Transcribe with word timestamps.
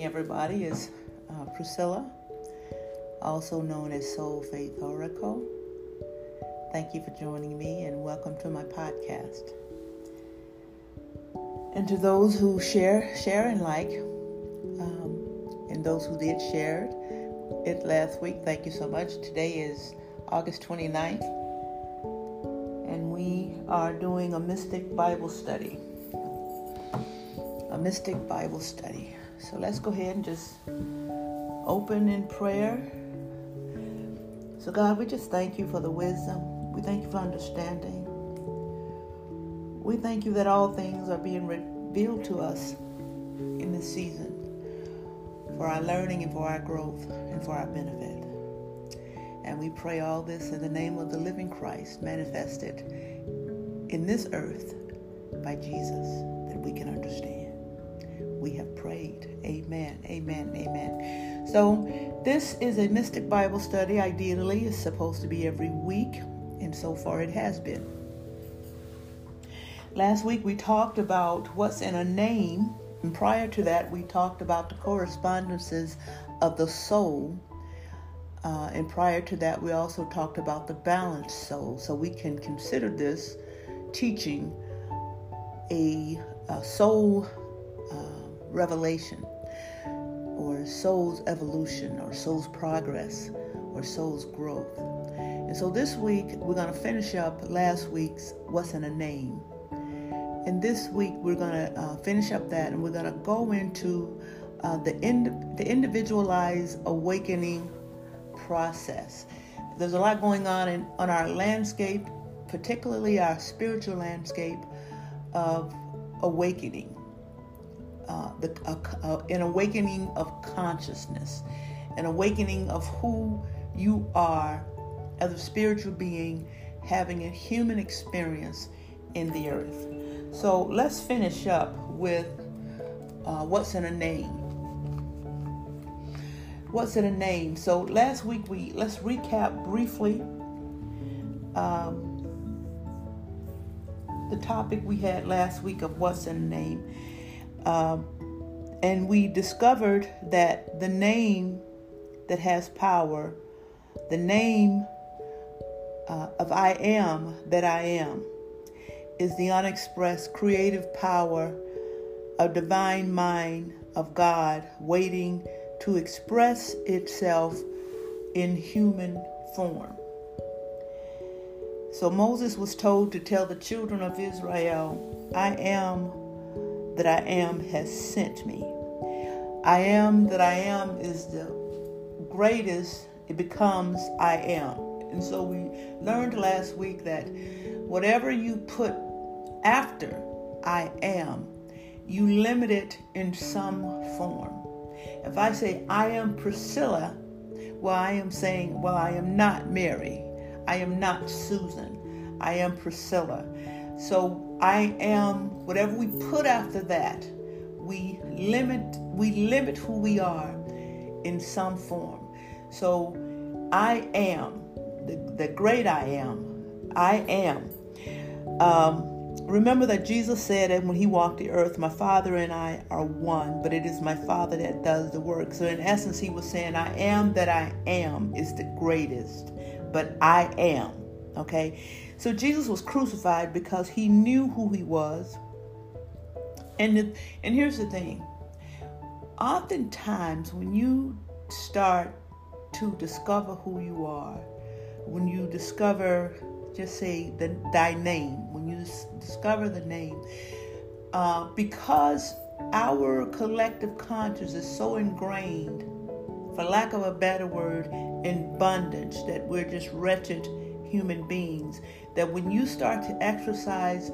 morning, 0.00 0.16
everybody. 0.16 0.64
Is 0.64 0.90
uh, 1.28 1.44
Priscilla, 1.56 2.10
also 3.20 3.60
known 3.60 3.92
as 3.92 4.14
Soul 4.14 4.42
Faith 4.42 4.78
Oracle. 4.80 5.44
Thank 6.72 6.94
you 6.94 7.02
for 7.02 7.10
joining 7.20 7.58
me 7.58 7.84
and 7.84 8.02
welcome 8.02 8.34
to 8.38 8.48
my 8.48 8.62
podcast. 8.62 9.52
And 11.74 11.86
to 11.88 11.98
those 11.98 12.38
who 12.38 12.58
share, 12.60 13.14
share 13.22 13.48
and 13.48 13.60
like, 13.60 13.90
um, 14.80 15.68
and 15.70 15.84
those 15.84 16.06
who 16.06 16.18
did 16.18 16.40
share 16.50 16.88
it 17.66 17.84
last 17.84 18.22
week, 18.22 18.36
thank 18.42 18.64
you 18.64 18.72
so 18.72 18.88
much. 18.88 19.20
Today 19.20 19.52
is 19.52 19.94
August 20.28 20.62
29th, 20.62 21.24
and 22.88 23.10
we 23.10 23.52
are 23.68 23.92
doing 23.92 24.32
a 24.32 24.40
mystic 24.40 24.96
Bible 24.96 25.28
study. 25.28 25.78
A 27.70 27.78
mystic 27.78 28.16
Bible 28.26 28.60
study. 28.60 29.14
So 29.40 29.56
let's 29.56 29.78
go 29.78 29.90
ahead 29.90 30.16
and 30.16 30.24
just 30.24 30.56
open 31.66 32.08
in 32.08 32.26
prayer. 32.28 32.92
So, 34.58 34.70
God, 34.70 34.98
we 34.98 35.06
just 35.06 35.30
thank 35.30 35.58
you 35.58 35.66
for 35.66 35.80
the 35.80 35.90
wisdom. 35.90 36.72
We 36.72 36.82
thank 36.82 37.02
you 37.04 37.10
for 37.10 37.16
understanding. 37.16 38.04
We 39.82 39.96
thank 39.96 40.26
you 40.26 40.34
that 40.34 40.46
all 40.46 40.72
things 40.74 41.08
are 41.08 41.18
being 41.18 41.46
revealed 41.46 42.24
to 42.26 42.40
us 42.40 42.74
in 43.38 43.72
this 43.72 43.90
season 43.92 44.36
for 45.56 45.66
our 45.66 45.80
learning 45.80 46.22
and 46.22 46.32
for 46.32 46.46
our 46.46 46.60
growth 46.60 47.10
and 47.10 47.42
for 47.42 47.52
our 47.52 47.66
benefit. 47.66 48.24
And 49.44 49.58
we 49.58 49.70
pray 49.70 50.00
all 50.00 50.22
this 50.22 50.50
in 50.50 50.60
the 50.60 50.68
name 50.68 50.98
of 50.98 51.10
the 51.10 51.18
living 51.18 51.48
Christ 51.48 52.02
manifested 52.02 52.80
in 53.88 54.06
this 54.06 54.28
earth 54.34 54.74
by 55.42 55.56
Jesus 55.56 56.06
that 56.48 56.60
we 56.60 56.72
can 56.72 56.88
understand 56.88 57.39
we 58.40 58.52
have 58.52 58.74
prayed. 58.74 59.28
Amen. 59.44 60.02
Amen. 60.06 60.50
Amen. 60.56 61.46
So, 61.46 62.20
this 62.24 62.56
is 62.60 62.78
a 62.78 62.88
mystic 62.88 63.28
Bible 63.28 63.60
study. 63.60 64.00
Ideally, 64.00 64.64
it's 64.64 64.76
supposed 64.76 65.20
to 65.22 65.28
be 65.28 65.46
every 65.46 65.70
week, 65.70 66.16
and 66.60 66.74
so 66.74 66.94
far 66.94 67.20
it 67.20 67.30
has 67.30 67.60
been. 67.60 67.86
Last 69.94 70.24
week 70.24 70.44
we 70.44 70.54
talked 70.54 70.98
about 70.98 71.54
what's 71.56 71.80
in 71.80 71.96
a 71.96 72.04
name, 72.04 72.74
and 73.02 73.14
prior 73.14 73.48
to 73.48 73.62
that, 73.64 73.90
we 73.90 74.02
talked 74.02 74.40
about 74.40 74.68
the 74.68 74.76
correspondences 74.76 75.96
of 76.40 76.56
the 76.56 76.68
soul. 76.68 77.38
Uh, 78.42 78.70
and 78.72 78.88
prior 78.88 79.20
to 79.20 79.36
that, 79.36 79.60
we 79.60 79.72
also 79.72 80.04
talked 80.06 80.38
about 80.38 80.66
the 80.66 80.74
balanced 80.74 81.48
soul. 81.48 81.76
So 81.76 81.94
we 81.94 82.10
can 82.10 82.38
consider 82.38 82.88
this 82.88 83.36
teaching 83.92 84.54
a, 85.70 86.20
a 86.48 86.64
soul 86.64 87.28
revelation 88.50 89.24
or 90.36 90.64
soul's 90.66 91.22
evolution 91.26 92.00
or 92.00 92.12
soul's 92.12 92.48
progress 92.48 93.30
or 93.74 93.82
soul's 93.82 94.24
growth. 94.24 94.78
And 95.18 95.56
so 95.56 95.70
this 95.70 95.96
week 95.96 96.26
we're 96.36 96.54
going 96.54 96.72
to 96.72 96.78
finish 96.78 97.14
up 97.14 97.48
last 97.50 97.88
week's 97.88 98.34
What's 98.46 98.74
in 98.74 98.84
a 98.84 98.90
Name. 98.90 99.40
And 100.46 100.62
this 100.62 100.88
week 100.88 101.12
we're 101.16 101.34
going 101.34 101.52
to 101.52 101.78
uh, 101.78 101.96
finish 101.96 102.32
up 102.32 102.48
that 102.50 102.72
and 102.72 102.82
we're 102.82 102.92
going 102.92 103.04
to 103.04 103.18
go 103.24 103.52
into 103.52 104.20
uh, 104.62 104.76
the, 104.78 104.98
ind- 105.00 105.58
the 105.58 105.66
individualized 105.66 106.78
awakening 106.86 107.70
process. 108.36 109.26
There's 109.78 109.94
a 109.94 109.98
lot 109.98 110.20
going 110.20 110.46
on 110.46 110.68
in, 110.68 110.86
on 110.98 111.10
our 111.10 111.28
landscape, 111.28 112.06
particularly 112.48 113.18
our 113.18 113.38
spiritual 113.38 113.96
landscape 113.96 114.58
of 115.32 115.74
awakening 116.22 116.99
uh, 118.10 118.32
the, 118.40 119.24
an 119.30 119.40
awakening 119.40 120.10
of 120.16 120.42
consciousness, 120.42 121.42
an 121.96 122.06
awakening 122.06 122.68
of 122.68 122.84
who 122.98 123.40
you 123.76 124.10
are 124.16 124.64
as 125.20 125.32
a 125.32 125.38
spiritual 125.38 125.92
being 125.92 126.48
having 126.84 127.24
a 127.24 127.28
human 127.28 127.78
experience 127.78 128.68
in 129.14 129.30
the 129.30 129.48
earth. 129.48 129.86
So 130.32 130.64
let's 130.64 131.00
finish 131.00 131.46
up 131.46 131.76
with 131.90 132.26
uh, 133.24 133.44
what's 133.44 133.74
in 133.76 133.84
a 133.84 133.90
name. 133.90 134.30
What's 136.72 136.96
in 136.96 137.04
a 137.04 137.12
name? 137.12 137.54
So 137.54 137.82
last 137.82 138.24
week 138.24 138.48
we 138.48 138.72
let's 138.72 138.96
recap 138.96 139.64
briefly 139.64 140.20
um, 141.54 142.06
the 144.30 144.38
topic 144.38 144.80
we 144.84 144.96
had 144.96 145.28
last 145.28 145.62
week 145.62 145.82
of 145.82 145.98
what's 145.98 146.26
in 146.26 146.36
a 146.36 146.40
name. 146.40 146.82
Um, 147.66 148.06
and 148.82 149.08
we 149.08 149.26
discovered 149.26 150.08
that 150.30 150.80
the 150.80 150.88
name 150.88 151.60
that 152.28 152.38
has 152.38 152.68
power, 152.70 153.34
the 154.08 154.16
name 154.16 154.86
uh, 156.08 156.28
of 156.38 156.50
I 156.52 156.70
am 156.72 157.34
that 157.50 157.64
I 157.64 157.82
am, 157.82 158.24
is 159.18 159.36
the 159.36 159.50
unexpressed 159.50 160.32
creative 160.32 160.92
power 160.94 161.54
of 162.38 162.54
divine 162.54 163.12
mind 163.12 163.74
of 163.94 164.14
God 164.14 164.64
waiting 164.80 165.46
to 165.80 165.96
express 165.96 166.74
itself 166.86 167.58
in 168.34 168.56
human 168.56 169.22
form. 169.54 169.92
So 171.92 172.08
Moses 172.08 172.56
was 172.56 172.74
told 172.74 173.12
to 173.12 173.20
tell 173.20 173.44
the 173.44 173.56
children 173.56 174.00
of 174.02 174.18
Israel, 174.18 175.30
I 175.34 175.48
am 175.56 176.12
that 177.00 177.22
I 177.22 177.26
am 177.26 177.66
has 177.70 177.90
sent 177.90 178.44
me. 178.44 178.62
I 179.64 179.78
am 179.78 180.26
that 180.26 180.42
I 180.42 180.52
am 180.52 180.98
is 180.98 181.28
the 181.28 181.46
greatest, 182.28 183.08
it 183.26 183.38
becomes 183.38 183.98
I 184.20 184.36
am. 184.36 184.78
And 185.10 185.24
so 185.24 185.42
we 185.42 185.70
learned 186.04 186.34
last 186.34 186.76
week 186.76 187.02
that 187.04 187.26
whatever 187.86 188.30
you 188.30 188.58
put 188.58 188.92
after 189.64 190.14
I 190.62 190.92
am, 191.00 191.48
you 192.06 192.42
limit 192.42 192.70
it 192.70 192.98
in 193.14 193.32
some 193.32 193.80
form. 194.18 194.52
If 195.24 195.38
I 195.38 195.52
say 195.52 195.86
I 195.88 196.08
am 196.08 196.36
Priscilla, 196.36 197.16
well, 197.76 197.94
I 197.94 198.12
am 198.12 198.30
saying, 198.30 198.82
well, 198.82 198.96
I 198.96 199.12
am 199.12 199.38
not 199.38 199.70
Mary. 199.70 200.22
I 200.68 200.76
am 200.76 201.00
not 201.00 201.30
Susan. 201.30 202.36
I 202.42 202.56
am 202.56 202.76
Priscilla. 202.76 203.46
So 204.00 204.58
I 204.60 204.96
am, 204.98 205.50
whatever 205.66 205.94
we 205.94 206.06
put 206.30 206.46
after 206.46 206.80
that, 206.84 207.26
we 207.76 208.18
limit 208.24 208.96
we 208.98 209.32
limit 209.32 209.76
who 209.76 209.98
we 209.98 210.18
are 210.18 210.50
in 211.24 211.38
some 211.38 211.76
form. 211.76 212.20
So 212.70 213.14
I 213.72 214.08
am 214.14 214.62
the, 215.06 215.34
the 215.36 215.48
great 215.48 215.86
I 215.86 216.04
am. 216.04 216.90
I 216.96 217.16
am. 217.28 217.70
Um, 218.60 219.36
remember 219.46 219.86
that 219.86 220.06
Jesus 220.06 220.42
said 220.42 220.70
that 220.70 220.84
when 220.84 220.96
he 220.96 221.06
walked 221.06 221.38
the 221.38 221.50
earth, 221.50 221.78
my 221.78 221.88
Father 221.88 222.36
and 222.36 222.52
I 222.52 222.84
are 222.90 223.04
one, 223.04 223.62
but 223.62 223.72
it 223.72 223.84
is 223.84 224.00
my 224.00 224.14
Father 224.14 224.56
that 224.56 224.82
does 224.82 225.10
the 225.10 225.20
work. 225.20 225.52
So 225.52 225.66
in 225.66 225.80
essence, 225.80 226.18
he 226.18 226.30
was 226.30 226.48
saying, 226.48 226.74
I 226.74 226.96
am 226.96 227.32
that 227.34 227.48
I 227.48 227.72
am 227.86 228.34
is 228.34 228.54
the 228.54 228.64
greatest, 228.78 229.52
but 229.92 230.16
I 230.20 230.44
am. 230.56 230.92
Okay? 231.36 231.78
So 232.20 232.34
Jesus 232.34 232.68
was 232.68 232.82
crucified 232.82 233.54
because 233.54 233.88
he 233.88 234.06
knew 234.06 234.46
who 234.50 234.68
he 234.68 234.82
was. 234.82 235.38
And, 236.78 236.94
the, 236.94 237.14
and 237.42 237.54
here's 237.54 237.78
the 237.78 237.86
thing 237.86 238.22
oftentimes, 239.38 240.52
when 240.52 240.74
you 240.74 241.18
start 241.48 242.14
to 242.74 242.94
discover 242.98 243.54
who 243.54 243.80
you 243.80 244.04
are, 244.04 244.36
when 245.06 245.26
you 245.26 245.46
discover, 245.46 246.36
just 246.76 246.98
say, 246.98 247.32
the, 247.38 247.56
thy 247.72 247.94
name, 247.94 248.52
when 248.52 248.68
you 248.68 248.84
discover 249.18 249.70
the 249.70 249.80
name, 249.86 250.22
uh, 251.14 251.44
because 251.54 252.34
our 252.74 253.24
collective 253.28 253.96
conscience 253.96 254.52
is 254.52 254.68
so 254.68 254.96
ingrained, 254.96 255.84
for 256.54 256.64
lack 256.64 256.92
of 256.92 257.02
a 257.02 257.14
better 257.14 257.46
word, 257.46 257.86
in 258.26 258.58
bondage 258.58 259.16
that 259.26 259.42
we're 259.46 259.64
just 259.64 259.88
wretched 259.94 260.46
human 260.90 261.26
beings 261.26 261.80
that 262.16 262.30
when 262.32 262.50
you 262.50 262.66
start 262.66 263.02
to 263.02 263.16
exercise 263.22 264.10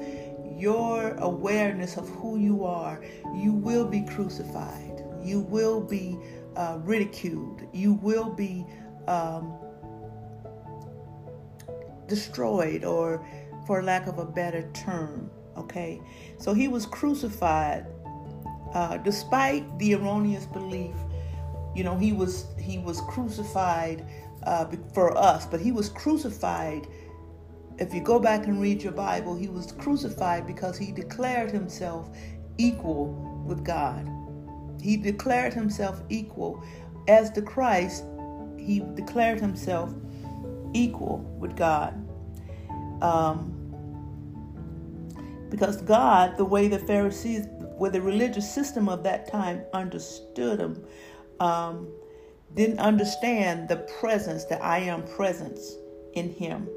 your 0.57 1.11
awareness 1.15 1.97
of 1.97 2.07
who 2.09 2.37
you 2.39 2.65
are, 2.65 3.03
you 3.35 3.53
will 3.53 3.85
be 3.85 4.01
crucified. 4.01 5.03
You 5.21 5.41
will 5.41 5.81
be 5.81 6.17
uh, 6.55 6.79
ridiculed. 6.81 7.61
You 7.73 7.93
will 7.93 8.29
be 8.29 8.65
um, 9.07 9.53
destroyed, 12.07 12.83
or 12.83 13.25
for 13.65 13.83
lack 13.83 14.07
of 14.07 14.17
a 14.17 14.25
better 14.25 14.69
term. 14.73 15.29
Okay? 15.57 16.01
So 16.39 16.53
he 16.53 16.67
was 16.67 16.85
crucified 16.85 17.85
uh, 18.73 18.97
despite 18.97 19.77
the 19.79 19.95
erroneous 19.95 20.45
belief. 20.45 20.95
You 21.75 21.83
know, 21.83 21.97
he 21.97 22.13
was 22.13 22.45
he 22.59 22.79
was 22.79 23.01
crucified 23.01 24.05
uh, 24.43 24.65
for 24.93 25.15
us, 25.17 25.45
but 25.45 25.59
he 25.59 25.71
was 25.71 25.89
crucified 25.89 26.87
if 27.79 27.93
you 27.93 28.01
go 28.01 28.19
back 28.19 28.47
and 28.47 28.59
read 28.59 28.81
your 28.81 28.91
Bible, 28.93 29.35
he 29.35 29.47
was 29.49 29.71
crucified 29.71 30.47
because 30.47 30.77
he 30.77 30.91
declared 30.91 31.51
himself 31.51 32.09
equal 32.57 33.43
with 33.45 33.63
God. 33.63 34.09
he 34.81 34.97
declared 34.97 35.53
himself 35.53 36.01
equal 36.09 36.63
as 37.07 37.31
the 37.31 37.41
Christ. 37.41 38.03
He 38.57 38.83
declared 38.95 39.39
himself 39.39 39.93
equal 40.73 41.19
with 41.39 41.55
God. 41.55 41.93
Um, 43.01 43.53
because 45.49 45.81
God, 45.81 46.37
the 46.37 46.45
way 46.45 46.67
the 46.67 46.79
Pharisees, 46.79 47.47
where 47.77 47.91
the 47.91 48.01
religious 48.01 48.51
system 48.51 48.89
of 48.89 49.03
that 49.03 49.31
time 49.31 49.63
understood 49.73 50.59
him, 50.59 50.85
um, 51.39 51.87
didn't 52.53 52.79
understand 52.79 53.69
the 53.69 53.77
presence, 53.99 54.45
the 54.45 54.61
I 54.63 54.79
am 54.79 55.03
presence 55.03 55.75
in 56.13 56.29
him. 56.29 56.67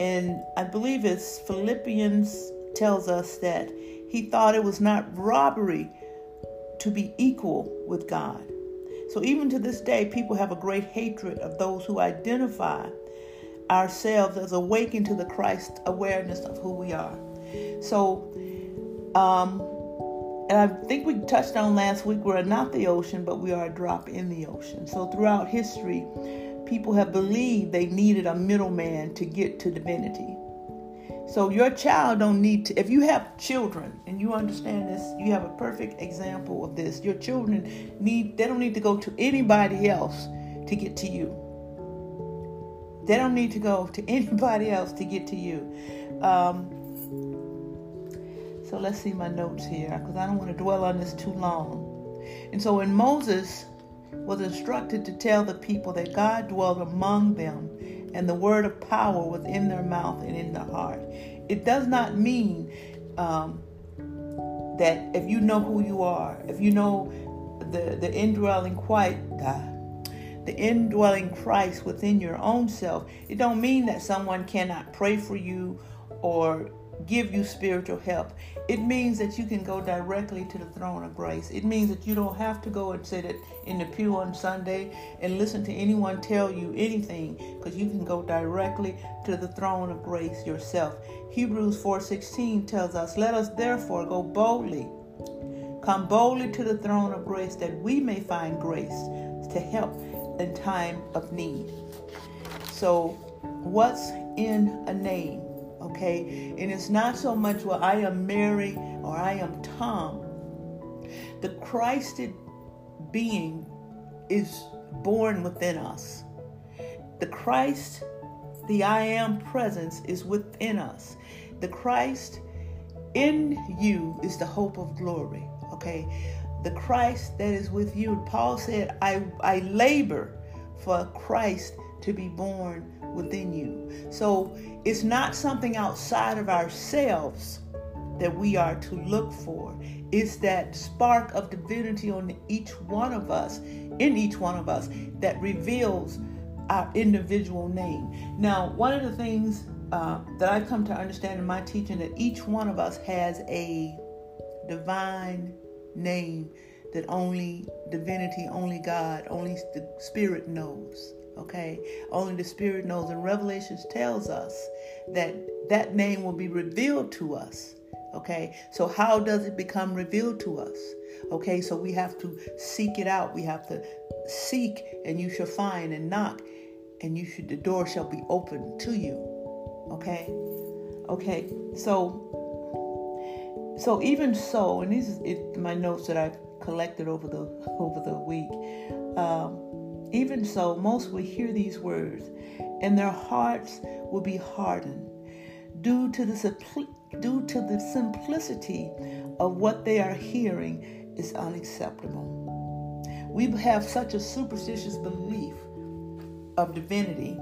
And 0.00 0.42
I 0.56 0.64
believe 0.64 1.04
it's 1.04 1.38
Philippians 1.40 2.50
tells 2.74 3.08
us 3.08 3.38
that 3.38 3.70
he 4.08 4.28
thought 4.30 4.54
it 4.54 4.64
was 4.64 4.80
not 4.80 5.16
robbery 5.16 5.90
to 6.80 6.90
be 6.90 7.14
equal 7.18 7.72
with 7.86 8.08
God. 8.08 8.42
So 9.10 9.22
even 9.22 9.48
to 9.50 9.58
this 9.58 9.80
day, 9.80 10.06
people 10.06 10.34
have 10.36 10.50
a 10.50 10.56
great 10.56 10.84
hatred 10.84 11.38
of 11.38 11.58
those 11.58 11.84
who 11.84 12.00
identify 12.00 12.88
ourselves 13.70 14.36
as 14.36 14.52
awakened 14.52 15.06
to 15.06 15.14
the 15.14 15.24
Christ 15.24 15.80
awareness 15.86 16.40
of 16.40 16.58
who 16.58 16.72
we 16.72 16.92
are. 16.92 17.16
So, 17.80 18.30
um, 19.14 19.60
and 20.50 20.58
I 20.58 20.66
think 20.86 21.06
we 21.06 21.20
touched 21.26 21.56
on 21.56 21.74
last 21.74 22.04
week, 22.04 22.18
we're 22.18 22.42
not 22.42 22.72
the 22.72 22.86
ocean, 22.86 23.24
but 23.24 23.38
we 23.38 23.52
are 23.52 23.66
a 23.66 23.70
drop 23.70 24.08
in 24.08 24.28
the 24.28 24.46
ocean. 24.46 24.86
So 24.86 25.06
throughout 25.06 25.48
history, 25.48 26.06
people 26.66 26.92
have 26.94 27.12
believed 27.12 27.72
they 27.72 27.86
needed 27.86 28.26
a 28.26 28.34
middleman 28.34 29.14
to 29.14 29.24
get 29.24 29.58
to 29.60 29.70
divinity. 29.70 30.36
So 31.26 31.48
your 31.48 31.70
child 31.70 32.18
don't 32.18 32.40
need 32.40 32.66
to 32.66 32.78
if 32.78 32.90
you 32.90 33.00
have 33.02 33.36
children 33.38 33.98
and 34.06 34.20
you 34.20 34.34
understand 34.34 34.88
this, 34.88 35.02
you 35.18 35.32
have 35.32 35.44
a 35.44 35.56
perfect 35.56 36.00
example 36.00 36.64
of 36.64 36.76
this. 36.76 37.02
Your 37.02 37.14
children 37.14 37.92
need 37.98 38.36
they 38.36 38.46
don't 38.46 38.60
need 38.60 38.74
to 38.74 38.80
go 38.80 38.96
to 38.96 39.12
anybody 39.18 39.88
else 39.88 40.26
to 40.68 40.76
get 40.76 40.96
to 40.98 41.08
you. 41.08 41.40
They 43.06 43.16
don't 43.16 43.34
need 43.34 43.52
to 43.52 43.58
go 43.58 43.86
to 43.88 44.04
anybody 44.08 44.70
else 44.70 44.92
to 44.92 45.04
get 45.04 45.26
to 45.28 45.36
you. 45.36 45.58
Um, 46.22 46.70
so 48.68 48.78
let's 48.78 49.00
see 49.00 49.12
my 49.12 49.28
notes 49.28 49.64
here 49.66 49.98
because 49.98 50.16
I 50.16 50.26
don't 50.26 50.38
want 50.38 50.50
to 50.50 50.56
dwell 50.56 50.84
on 50.84 50.98
this 50.98 51.14
too 51.14 51.32
long. 51.32 51.90
And 52.52 52.62
so 52.62 52.74
when 52.74 52.92
Moses 52.92 53.66
was 54.14 54.40
instructed 54.40 55.04
to 55.04 55.12
tell 55.12 55.44
the 55.44 55.54
people 55.54 55.92
that 55.92 56.14
God 56.14 56.48
dwelled 56.48 56.80
among 56.80 57.34
them 57.34 57.70
and 58.14 58.28
the 58.28 58.34
word 58.34 58.64
of 58.64 58.80
power 58.80 59.26
was 59.26 59.44
in 59.44 59.68
their 59.68 59.82
mouth 59.82 60.22
and 60.22 60.36
in 60.36 60.52
their 60.52 60.64
heart, 60.64 61.00
it 61.48 61.64
does 61.64 61.86
not 61.86 62.16
mean 62.16 62.72
um, 63.18 63.62
that 64.78 65.14
if 65.14 65.28
you 65.28 65.40
know 65.40 65.60
who 65.60 65.84
you 65.84 66.02
are, 66.02 66.42
if 66.48 66.60
you 66.60 66.70
know 66.70 67.12
the, 67.72 67.96
the 67.96 68.12
indwelling 68.12 68.76
quiet, 68.76 69.18
uh, 69.44 69.60
the 70.44 70.54
indwelling 70.56 71.34
Christ 71.34 71.84
within 71.84 72.20
your 72.20 72.38
own 72.38 72.68
self, 72.68 73.06
it 73.28 73.38
don't 73.38 73.60
mean 73.60 73.86
that 73.86 74.02
someone 74.02 74.44
cannot 74.44 74.92
pray 74.92 75.16
for 75.16 75.36
you 75.36 75.80
or 76.22 76.70
give 77.06 77.34
you 77.34 77.44
spiritual 77.44 77.98
help. 77.98 78.32
It 78.66 78.80
means 78.80 79.18
that 79.18 79.38
you 79.38 79.44
can 79.44 79.62
go 79.62 79.82
directly 79.82 80.46
to 80.46 80.56
the 80.56 80.64
throne 80.64 81.04
of 81.04 81.14
grace. 81.14 81.50
It 81.50 81.64
means 81.64 81.90
that 81.90 82.06
you 82.06 82.14
don't 82.14 82.36
have 82.36 82.62
to 82.62 82.70
go 82.70 82.92
and 82.92 83.06
sit 83.06 83.36
in 83.66 83.78
the 83.78 83.84
pew 83.84 84.16
on 84.16 84.34
Sunday 84.34 84.90
and 85.20 85.36
listen 85.36 85.62
to 85.64 85.72
anyone 85.72 86.22
tell 86.22 86.50
you 86.50 86.72
anything 86.74 87.58
because 87.58 87.76
you 87.76 87.90
can 87.90 88.06
go 88.06 88.22
directly 88.22 88.96
to 89.26 89.36
the 89.36 89.48
throne 89.48 89.90
of 89.90 90.02
grace 90.02 90.46
yourself. 90.46 90.96
Hebrews 91.30 91.76
4:16 91.82 92.64
tells 92.64 92.94
us, 92.94 93.18
"Let 93.18 93.34
us 93.34 93.50
therefore 93.50 94.06
go 94.06 94.22
boldly, 94.22 94.88
come 95.82 96.08
boldly 96.08 96.50
to 96.52 96.64
the 96.64 96.78
throne 96.78 97.12
of 97.12 97.26
grace 97.26 97.56
that 97.56 97.82
we 97.82 98.00
may 98.00 98.20
find 98.20 98.58
grace 98.58 98.98
to 99.52 99.60
help 99.60 99.94
in 100.40 100.54
time 100.54 101.02
of 101.12 101.32
need." 101.32 101.70
So, 102.72 103.08
what's 103.62 104.10
in 104.36 104.84
a 104.86 104.94
name? 104.94 105.42
Okay? 105.84 106.54
And 106.58 106.70
it's 106.70 106.88
not 106.88 107.16
so 107.16 107.34
much, 107.34 107.62
well, 107.62 107.82
I 107.82 107.96
am 107.96 108.26
Mary 108.26 108.76
or 109.02 109.16
I 109.16 109.34
am 109.34 109.62
Tom. 109.62 110.20
The 111.40 111.50
Christed 111.60 112.34
being 113.10 113.66
is 114.30 114.62
born 115.02 115.42
within 115.42 115.78
us. 115.78 116.24
The 117.20 117.26
Christ, 117.26 118.02
the 118.68 118.82
I 118.82 119.04
am 119.04 119.38
presence 119.38 120.00
is 120.06 120.24
within 120.24 120.78
us. 120.78 121.16
The 121.60 121.68
Christ 121.68 122.40
in 123.14 123.58
you 123.80 124.18
is 124.22 124.36
the 124.36 124.46
hope 124.46 124.78
of 124.78 124.96
glory, 124.96 125.48
okay? 125.72 126.06
The 126.64 126.72
Christ 126.72 127.38
that 127.38 127.52
is 127.52 127.70
with 127.70 127.96
you. 127.96 128.24
Paul 128.26 128.58
said, 128.58 128.96
I, 129.02 129.22
I 129.40 129.60
labor 129.60 130.36
for 130.78 131.06
Christ 131.14 131.74
to 132.02 132.12
be 132.12 132.28
born 132.28 132.92
within 133.14 133.52
you. 133.52 134.10
So 134.10 134.56
it's 134.84 135.02
not 135.02 135.34
something 135.34 135.76
outside 135.76 136.38
of 136.38 136.48
ourselves 136.48 137.60
that 138.18 138.34
we 138.34 138.56
are 138.56 138.76
to 138.76 138.94
look 139.02 139.32
for. 139.32 139.76
It's 140.12 140.36
that 140.36 140.76
spark 140.76 141.32
of 141.34 141.50
divinity 141.50 142.10
on 142.10 142.36
each 142.48 142.70
one 142.82 143.12
of 143.12 143.30
us, 143.30 143.58
in 143.58 144.16
each 144.16 144.36
one 144.38 144.56
of 144.56 144.68
us, 144.68 144.88
that 145.20 145.40
reveals 145.40 146.18
our 146.70 146.90
individual 146.94 147.68
name. 147.68 148.36
Now, 148.38 148.72
one 148.76 148.92
of 148.92 149.02
the 149.02 149.16
things 149.16 149.64
uh, 149.92 150.20
that 150.38 150.50
I've 150.50 150.68
come 150.68 150.84
to 150.86 150.92
understand 150.92 151.38
in 151.38 151.46
my 151.46 151.60
teaching 151.62 151.98
that 151.98 152.12
each 152.16 152.46
one 152.46 152.68
of 152.68 152.78
us 152.78 152.96
has 152.98 153.40
a 153.48 153.96
divine 154.68 155.54
name 155.94 156.50
that 156.92 157.04
only 157.08 157.66
divinity, 157.90 158.48
only 158.50 158.78
God, 158.78 159.26
only 159.28 159.54
the 159.74 159.96
Spirit 159.98 160.48
knows 160.48 161.14
okay? 161.36 161.80
Only 162.10 162.34
the 162.36 162.44
spirit 162.44 162.84
knows 162.84 163.10
and 163.10 163.22
revelations 163.22 163.86
tells 163.90 164.28
us 164.28 164.54
that 165.08 165.34
that 165.68 165.94
name 165.94 166.22
will 166.22 166.32
be 166.32 166.48
revealed 166.48 167.12
to 167.12 167.34
us 167.34 167.74
okay? 168.14 168.56
So 168.72 168.86
how 168.86 169.18
does 169.18 169.44
it 169.44 169.56
become 169.56 169.94
revealed 169.94 170.40
to 170.40 170.58
us 170.58 170.78
okay? 171.32 171.60
So 171.60 171.76
we 171.76 171.92
have 171.92 172.18
to 172.18 172.38
seek 172.58 172.98
it 172.98 173.06
out. 173.06 173.34
We 173.34 173.42
have 173.42 173.66
to 173.68 173.82
seek 174.26 174.82
and 175.04 175.20
you 175.20 175.30
shall 175.30 175.46
find 175.46 175.92
and 175.92 176.08
knock 176.08 176.40
and 177.02 177.18
you 177.18 177.26
should 177.26 177.48
the 177.48 177.56
door 177.56 177.86
shall 177.86 178.08
be 178.08 178.22
open 178.28 178.78
to 178.78 178.92
you 178.92 179.14
okay? 179.90 180.28
Okay 181.08 181.48
so 181.76 182.30
so 183.78 184.00
even 184.02 184.34
so 184.34 184.82
and 184.82 184.92
these 184.92 185.18
is 185.24 185.56
my 185.56 185.74
notes 185.74 186.06
that 186.06 186.16
i've 186.16 186.36
collected 186.60 187.08
over 187.08 187.26
the 187.26 187.50
over 187.80 188.00
the 188.04 188.14
week 188.14 188.48
um, 189.18 189.58
even 190.14 190.44
so, 190.44 190.76
most 190.76 191.10
will 191.10 191.22
hear 191.22 191.52
these 191.52 191.78
words, 191.78 192.30
and 192.80 192.96
their 192.96 193.10
hearts 193.10 193.80
will 194.10 194.20
be 194.20 194.36
hardened 194.36 195.10
due 195.80 196.10
to 196.12 196.24
the 196.24 196.86
due 197.20 197.44
to 197.46 197.60
the 197.60 197.80
simplicity 197.92 198.90
of 199.38 199.56
what 199.56 199.84
they 199.84 200.00
are 200.00 200.14
hearing 200.14 201.14
is 201.16 201.34
unacceptable. 201.34 202.42
We 203.30 203.46
have 203.46 203.84
such 203.84 204.14
a 204.14 204.20
superstitious 204.20 204.96
belief 204.96 205.54
of 206.56 206.74
divinity 206.74 207.36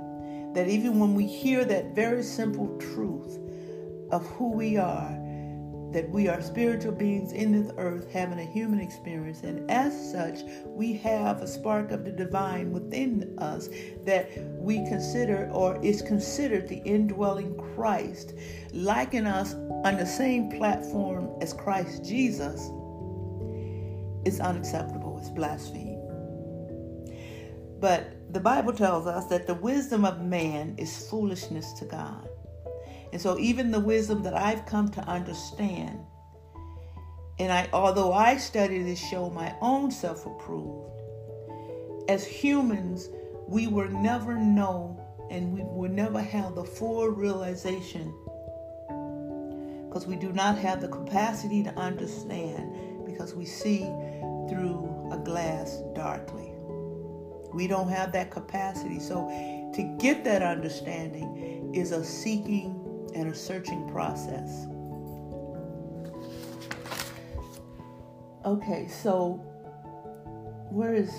that 0.54 0.68
even 0.68 0.98
when 0.98 1.14
we 1.14 1.26
hear 1.26 1.64
that 1.64 1.94
very 1.94 2.22
simple 2.22 2.76
truth 2.78 3.38
of 4.10 4.26
who 4.30 4.52
we 4.52 4.76
are, 4.76 5.21
that 5.92 6.08
we 6.10 6.28
are 6.28 6.40
spiritual 6.40 6.92
beings 6.92 7.32
in 7.32 7.52
this 7.52 7.72
earth 7.76 8.10
having 8.10 8.38
a 8.38 8.44
human 8.44 8.80
experience, 8.80 9.42
and 9.42 9.70
as 9.70 10.12
such, 10.12 10.40
we 10.64 10.94
have 10.94 11.42
a 11.42 11.46
spark 11.46 11.90
of 11.90 12.04
the 12.04 12.12
divine 12.12 12.72
within 12.72 13.34
us 13.38 13.68
that 14.04 14.30
we 14.58 14.76
consider 14.88 15.50
or 15.52 15.82
is 15.84 16.02
considered 16.02 16.68
the 16.68 16.82
indwelling 16.84 17.56
Christ, 17.74 18.34
liking 18.72 19.26
us 19.26 19.54
on 19.84 19.96
the 19.96 20.06
same 20.06 20.50
platform 20.50 21.30
as 21.40 21.52
Christ 21.52 22.04
Jesus, 22.04 22.70
is 24.24 24.40
unacceptable, 24.40 25.18
it's 25.18 25.30
blasphemy. 25.30 25.98
But 27.80 28.32
the 28.32 28.40
Bible 28.40 28.72
tells 28.72 29.06
us 29.06 29.26
that 29.26 29.46
the 29.46 29.54
wisdom 29.54 30.04
of 30.04 30.20
man 30.20 30.76
is 30.78 31.08
foolishness 31.08 31.72
to 31.74 31.84
God. 31.84 32.28
And 33.12 33.20
so 33.20 33.38
even 33.38 33.70
the 33.70 33.80
wisdom 33.80 34.22
that 34.22 34.34
I've 34.34 34.64
come 34.66 34.88
to 34.90 35.00
understand, 35.02 36.00
and 37.38 37.52
I 37.52 37.68
although 37.72 38.12
I 38.12 38.38
study 38.38 38.82
this 38.82 38.98
show 38.98 39.30
my 39.30 39.54
own 39.60 39.90
self-approved, 39.90 40.90
as 42.08 42.26
humans, 42.26 43.08
we 43.46 43.66
will 43.66 43.88
never 43.88 44.34
know 44.34 44.98
and 45.30 45.52
we 45.52 45.62
will 45.62 45.90
never 45.90 46.20
have 46.20 46.54
the 46.54 46.64
full 46.64 47.08
realization 47.08 48.14
because 49.88 50.06
we 50.06 50.16
do 50.16 50.32
not 50.32 50.56
have 50.56 50.80
the 50.80 50.88
capacity 50.88 51.62
to 51.62 51.70
understand 51.78 53.04
because 53.04 53.34
we 53.34 53.44
see 53.44 53.80
through 54.48 55.10
a 55.12 55.18
glass 55.18 55.82
darkly. 55.94 56.50
We 57.52 57.66
don't 57.66 57.88
have 57.88 58.12
that 58.12 58.30
capacity. 58.30 58.98
So 58.98 59.28
to 59.74 59.96
get 59.98 60.24
that 60.24 60.42
understanding 60.42 61.72
is 61.74 61.92
a 61.92 62.02
seeking 62.02 62.81
and 63.14 63.32
a 63.32 63.34
searching 63.34 63.88
process. 63.90 64.66
Okay, 68.44 68.88
so 68.88 69.34
where 70.70 70.94
is 70.94 71.12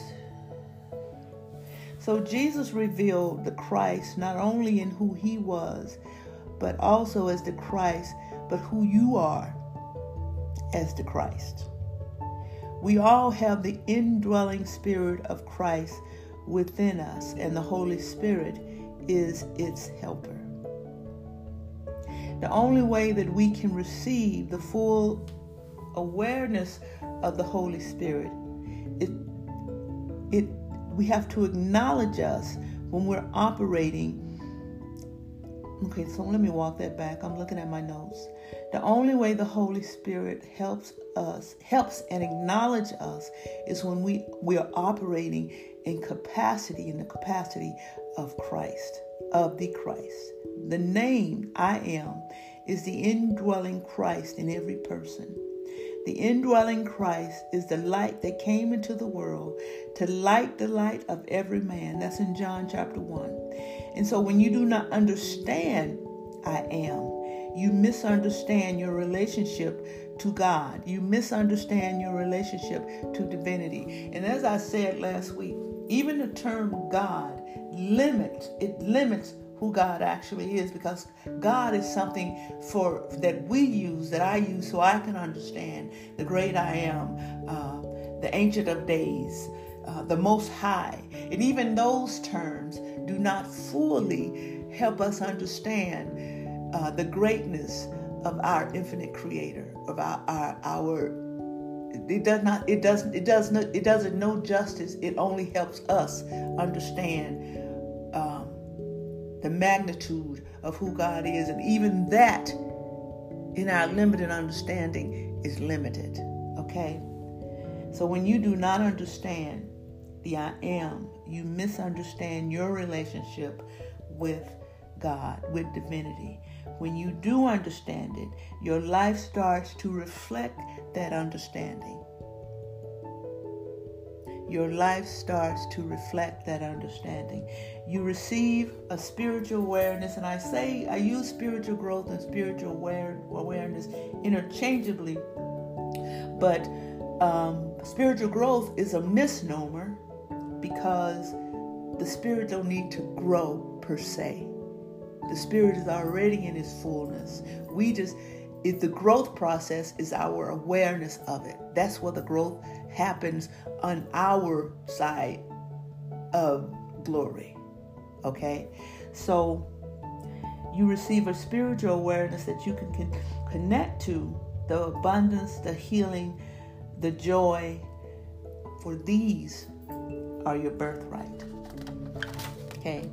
so 2.00 2.20
Jesus 2.20 2.72
revealed 2.72 3.46
the 3.46 3.52
Christ 3.52 4.18
not 4.18 4.36
only 4.36 4.82
in 4.82 4.92
who 4.92 5.14
he 5.14 5.38
was, 5.38 5.98
but 6.60 6.78
also 6.80 7.30
as 7.30 7.42
the 7.42 7.54
Christ, 7.54 8.14
but 8.50 8.58
who 8.58 8.84
you 8.84 9.16
are 9.16 9.56
as 10.74 10.94
the 10.94 11.04
Christ. 11.04 11.70
We 12.82 12.98
all 12.98 13.32
have 13.32 13.64
the 13.64 13.80
indwelling 13.88 14.66
spirit 14.66 15.26
of 15.28 15.46
Christ 15.46 15.96
within 16.46 17.00
us, 17.00 17.36
and 17.36 17.56
the 17.56 17.62
Holy 17.62 18.00
Spirit 18.00 18.60
is 19.08 19.46
its 19.58 19.88
helper. 20.02 20.43
The 22.42 22.50
only 22.50 22.82
way 22.82 23.12
that 23.12 23.32
we 23.32 23.52
can 23.52 23.74
receive 23.74 24.50
the 24.50 24.60
full 24.60 25.30
awareness 25.96 26.80
of 27.22 27.38
the 27.38 27.44
Holy 27.44 27.80
Spirit, 27.80 28.32
it, 29.00 29.10
it 30.32 30.50
we 30.96 31.06
have 31.08 31.28
to 31.30 31.46
acknowledge 31.46 32.20
us 32.20 32.56
when 32.90 33.06
we're 33.06 33.28
operating. 33.34 34.20
Okay, 35.86 36.08
so 36.08 36.24
let 36.24 36.40
me 36.40 36.50
walk 36.50 36.78
that 36.78 36.98
back. 36.98 37.24
I'm 37.24 37.38
looking 37.38 37.58
at 37.58 37.70
my 37.70 37.82
notes. 37.82 38.28
The 38.72 38.82
only 38.82 39.16
way 39.16 39.34
the 39.34 39.44
Holy 39.44 39.82
Spirit 39.82 40.44
helps 40.56 40.94
us, 41.16 41.56
helps 41.64 42.04
and 42.10 42.24
acknowledge 42.24 42.94
us 43.00 43.30
is 43.68 43.84
when 43.84 44.04
we, 44.04 44.26
we 44.42 44.58
are 44.58 44.70
operating 44.74 45.52
in 45.86 46.02
capacity, 46.02 46.90
in 46.90 46.98
the 46.98 47.06
capacity 47.06 47.74
of 48.18 48.38
Christ, 48.38 49.02
of 49.32 49.58
the 49.58 49.68
Christ. 49.84 50.33
The 50.70 50.78
name 50.78 51.52
I 51.56 51.80
am 51.80 52.22
is 52.68 52.84
the 52.84 52.98
indwelling 52.98 53.82
Christ 53.82 54.38
in 54.38 54.50
every 54.50 54.78
person. 54.78 55.36
The 56.06 56.14
indwelling 56.14 56.84
Christ 56.84 57.46
is 57.54 57.68
the 57.68 57.78
light 57.78 58.22
that 58.22 58.40
came 58.40 58.74
into 58.74 58.94
the 58.94 59.08
world 59.08 59.60
to 59.96 60.10
light 60.10 60.58
the 60.58 60.68
light 60.68 61.06
of 61.08 61.24
every 61.30 61.62
man. 61.62 62.00
That's 62.00 62.20
in 62.20 62.36
John 62.36 62.68
chapter 62.70 63.00
1. 63.00 63.94
And 63.96 64.06
so 64.06 64.20
when 64.20 64.40
you 64.40 64.52
do 64.52 64.66
not 64.66 64.92
understand 64.92 65.98
I 66.46 66.66
am, 66.72 67.04
you 67.56 67.72
misunderstand 67.72 68.80
your 68.80 68.94
relationship 68.94 70.20
to 70.20 70.32
God. 70.34 70.82
You 70.86 71.00
misunderstand 71.00 72.02
your 72.02 72.16
relationship 72.16 72.86
to 73.14 73.30
divinity. 73.30 74.12
And 74.14 74.26
as 74.26 74.44
I 74.44 74.58
said 74.58 75.00
last 75.00 75.34
week, 75.34 75.56
even 75.88 76.18
the 76.18 76.28
term 76.28 76.90
God 76.90 77.42
limits, 77.72 78.50
it 78.60 78.80
limits 78.80 79.34
who 79.64 79.72
God 79.72 80.02
actually 80.02 80.58
is 80.58 80.72
because 80.72 81.08
God 81.40 81.74
is 81.74 81.88
something 81.90 82.38
for 82.70 83.08
that 83.20 83.48
we 83.48 83.62
use, 83.62 84.10
that 84.10 84.20
I 84.20 84.36
use 84.36 84.70
so 84.70 84.82
I 84.82 85.00
can 85.00 85.16
understand 85.16 85.90
the 86.18 86.26
great 86.26 86.58
I 86.58 86.76
am, 86.76 87.48
uh, 87.48 87.82
the 88.20 88.30
ancient 88.34 88.68
of 88.68 88.86
days, 88.86 89.48
uh, 89.86 90.04
the 90.04 90.18
most 90.18 90.52
high. 90.52 91.02
And 91.14 91.42
even 91.42 91.76
those 91.76 92.20
terms 92.20 92.80
do 93.08 93.18
not 93.18 93.48
fully 93.48 94.66
help 94.76 95.00
us 95.00 95.22
understand 95.22 96.76
uh, 96.76 96.92
the 96.92 97.06
greatness 97.06 97.88
of 98.26 98.42
our 98.44 98.70
infinite 98.76 99.14
creator, 99.14 99.74
of 99.88 99.98
our, 99.98 100.22
our, 100.28 100.60
our 100.66 101.24
it 102.10 102.26
does 102.26 102.44
not 102.44 102.68
it 102.68 102.82
doesn't 102.82 103.14
it 103.14 103.24
does 103.24 103.52
not 103.52 103.66
it 103.66 103.84
doesn't 103.84 104.18
know 104.18 104.42
justice 104.42 104.96
it 104.96 105.14
only 105.16 105.52
helps 105.52 105.82
us 105.90 106.24
understand 106.58 107.63
the 109.44 109.50
magnitude 109.50 110.48
of 110.64 110.78
who 110.78 110.96
God 110.96 111.26
is. 111.28 111.50
And 111.50 111.62
even 111.62 112.10
that, 112.10 112.50
in 112.50 113.70
our 113.70 113.88
limited 113.88 114.32
understanding, 114.32 115.42
is 115.44 115.60
limited. 115.60 116.18
Okay? 116.58 117.00
So 117.92 118.06
when 118.06 118.26
you 118.26 118.40
do 118.40 118.56
not 118.56 118.82
understand 118.82 119.70
the 120.24 120.38
I 120.38 120.54
am, 120.64 121.10
you 121.28 121.44
misunderstand 121.44 122.52
your 122.52 122.72
relationship 122.72 123.62
with 124.10 124.50
God, 125.00 125.44
with 125.52 125.72
divinity. 125.74 126.40
When 126.80 126.96
you 126.96 127.12
do 127.12 127.46
understand 127.46 128.18
it, 128.18 128.30
your 128.64 128.80
life 128.80 129.20
starts 129.20 129.74
to 129.76 129.92
reflect 129.92 130.58
that 130.96 131.12
understanding 131.12 132.03
your 134.50 134.72
life 134.72 135.06
starts 135.06 135.66
to 135.68 135.82
reflect 135.82 136.46
that 136.46 136.62
understanding. 136.62 137.48
You 137.88 138.04
receive 138.04 138.74
a 138.90 138.98
spiritual 138.98 139.62
awareness, 139.62 140.18
and 140.18 140.26
I 140.26 140.38
say 140.38 140.88
I 140.88 140.98
use 140.98 141.30
spiritual 141.30 141.76
growth 141.76 142.10
and 142.10 142.22
spiritual 142.22 142.72
aware, 142.72 143.20
awareness 143.32 143.88
interchangeably, 144.24 145.18
but 146.40 146.68
um, 147.22 147.72
spiritual 147.84 148.30
growth 148.30 148.78
is 148.78 148.94
a 148.94 149.02
misnomer 149.02 149.98
because 150.60 151.34
the 152.00 152.06
spirit 152.06 152.50
don't 152.50 152.68
need 152.68 152.92
to 152.92 153.02
grow 153.16 153.80
per 153.82 153.98
se. 153.98 154.48
The 155.30 155.36
spirit 155.36 155.78
is 155.78 155.88
already 155.88 156.46
in 156.46 156.58
its 156.58 156.82
fullness. 156.82 157.44
We 157.72 157.94
just 157.94 158.18
if 158.64 158.80
the 158.80 158.88
growth 158.88 159.36
process 159.36 159.94
is 159.98 160.14
our 160.14 160.50
awareness 160.50 161.20
of 161.28 161.46
it. 161.46 161.58
That's 161.76 162.02
where 162.02 162.12
the 162.12 162.22
growth 162.22 162.64
happens 162.90 163.50
on 163.82 164.08
our 164.14 164.74
side 164.86 165.42
of 166.34 166.74
glory. 167.04 167.56
Okay? 168.24 168.68
So 169.12 169.68
you 170.76 170.88
receive 170.88 171.28
a 171.28 171.34
spiritual 171.34 171.94
awareness 171.96 172.46
that 172.46 172.66
you 172.66 172.74
can, 172.74 172.94
can 172.94 173.14
connect 173.52 174.02
to 174.04 174.40
the 174.68 174.84
abundance, 174.84 175.58
the 175.58 175.74
healing, 175.74 176.42
the 177.00 177.12
joy. 177.12 177.80
For 178.82 178.96
these 178.96 179.68
are 180.46 180.58
your 180.58 180.72
birthright. 180.72 181.44
Okay? 182.78 183.10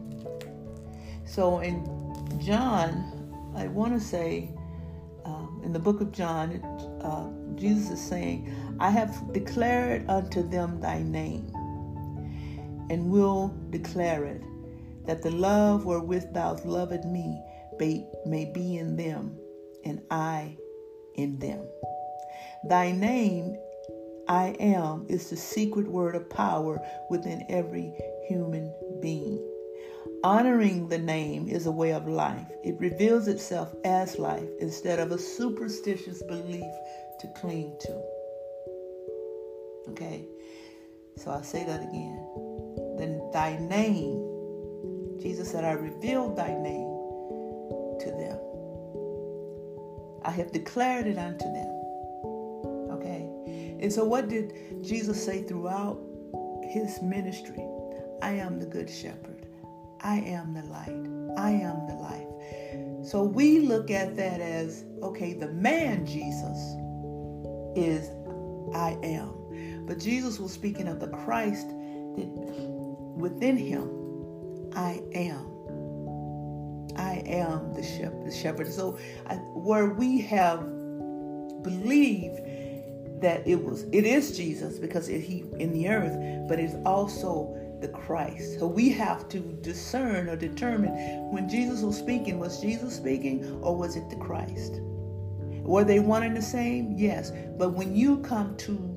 So 1.24 1.60
in 1.60 1.84
John, 2.40 3.52
I 3.56 3.66
want 3.66 3.92
to 3.92 4.00
say, 4.00 4.50
um, 5.30 5.60
in 5.64 5.72
the 5.72 5.78
book 5.78 6.00
of 6.00 6.12
John, 6.12 6.60
uh, 7.02 7.30
Jesus 7.56 7.90
is 7.90 8.00
saying, 8.00 8.52
I 8.80 8.90
have 8.90 9.32
declared 9.32 10.08
unto 10.08 10.46
them 10.46 10.80
thy 10.80 11.02
name, 11.02 11.46
and 12.90 13.10
will 13.10 13.54
declare 13.70 14.24
it, 14.24 14.42
that 15.06 15.22
the 15.22 15.30
love 15.30 15.84
wherewith 15.84 16.32
thou 16.32 16.56
loved 16.64 17.04
me 17.04 17.40
may, 17.78 18.06
may 18.26 18.44
be 18.46 18.78
in 18.78 18.96
them, 18.96 19.38
and 19.84 20.02
I 20.10 20.56
in 21.14 21.38
them. 21.38 21.66
Thy 22.64 22.92
name, 22.92 23.56
I 24.28 24.56
am, 24.60 25.06
is 25.08 25.30
the 25.30 25.36
secret 25.36 25.88
word 25.88 26.14
of 26.14 26.28
power 26.30 26.80
within 27.08 27.44
every 27.48 27.94
human 28.28 28.72
being. 29.00 29.44
Honoring 30.22 30.88
the 30.88 30.98
name 30.98 31.48
is 31.48 31.64
a 31.64 31.70
way 31.70 31.92
of 31.92 32.06
life. 32.06 32.46
It 32.62 32.78
reveals 32.78 33.26
itself 33.26 33.74
as 33.84 34.18
life 34.18 34.48
instead 34.60 34.98
of 34.98 35.12
a 35.12 35.18
superstitious 35.18 36.22
belief 36.22 36.74
to 37.20 37.26
cling 37.40 37.74
to. 37.80 38.02
Okay? 39.88 40.28
So 41.16 41.30
I'll 41.30 41.42
say 41.42 41.64
that 41.64 41.80
again. 41.80 42.26
Then 42.98 43.30
thy 43.32 43.56
name, 43.60 45.18
Jesus 45.22 45.50
said, 45.50 45.64
I 45.64 45.72
revealed 45.72 46.36
thy 46.36 46.48
name 46.48 46.90
to 48.00 48.10
them. 48.10 48.38
I 50.22 50.32
have 50.32 50.52
declared 50.52 51.06
it 51.06 51.16
unto 51.16 51.44
them. 51.44 51.72
Okay? 52.92 53.78
And 53.80 53.90
so 53.90 54.04
what 54.04 54.28
did 54.28 54.52
Jesus 54.82 55.24
say 55.24 55.44
throughout 55.44 55.98
his 56.62 57.00
ministry? 57.00 57.66
I 58.20 58.32
am 58.32 58.58
the 58.58 58.66
good 58.66 58.90
shepherd. 58.90 59.29
I 60.02 60.16
am 60.18 60.54
the 60.54 60.62
light. 60.64 61.38
I 61.38 61.50
am 61.50 61.86
the 61.86 61.94
life. 61.94 63.06
So 63.06 63.22
we 63.22 63.60
look 63.60 63.90
at 63.90 64.16
that 64.16 64.40
as 64.40 64.84
okay, 65.02 65.32
the 65.32 65.48
man 65.48 66.06
Jesus 66.06 66.58
is 67.76 68.10
I 68.74 68.98
am. 69.02 69.84
But 69.86 69.98
Jesus 69.98 70.38
was 70.38 70.52
speaking 70.52 70.86
of 70.88 71.00
the 71.00 71.08
Christ 71.08 71.68
that 71.68 72.26
within 73.16 73.56
him, 73.56 74.70
I 74.74 75.02
am. 75.12 75.46
I 76.96 77.22
am 77.26 77.72
the 77.74 77.82
shepherd. 77.82 78.26
The 78.26 78.34
shepherd. 78.34 78.72
So 78.72 78.98
I, 79.26 79.34
where 79.34 79.90
we 79.90 80.20
have 80.22 80.60
believed 81.62 82.40
that 83.20 83.46
it 83.46 83.62
was, 83.62 83.84
it 83.92 84.04
is 84.04 84.36
Jesus 84.36 84.78
because 84.78 85.08
it, 85.08 85.20
he 85.20 85.44
in 85.58 85.72
the 85.72 85.88
earth, 85.88 86.48
but 86.48 86.58
it's 86.58 86.74
also 86.86 87.54
the 87.80 87.88
Christ. 87.88 88.58
So 88.58 88.66
we 88.66 88.90
have 88.90 89.28
to 89.30 89.38
discern 89.62 90.28
or 90.28 90.36
determine 90.36 90.90
when 91.30 91.48
Jesus 91.48 91.82
was 91.82 91.98
speaking, 91.98 92.38
was 92.38 92.60
Jesus 92.60 92.94
speaking 92.94 93.60
or 93.62 93.76
was 93.76 93.96
it 93.96 94.08
the 94.10 94.16
Christ? 94.16 94.80
Were 95.62 95.84
they 95.84 96.00
one 96.00 96.22
and 96.22 96.36
the 96.36 96.42
same? 96.42 96.94
Yes. 96.96 97.32
But 97.58 97.70
when 97.70 97.94
you 97.94 98.18
come 98.18 98.56
to 98.58 98.96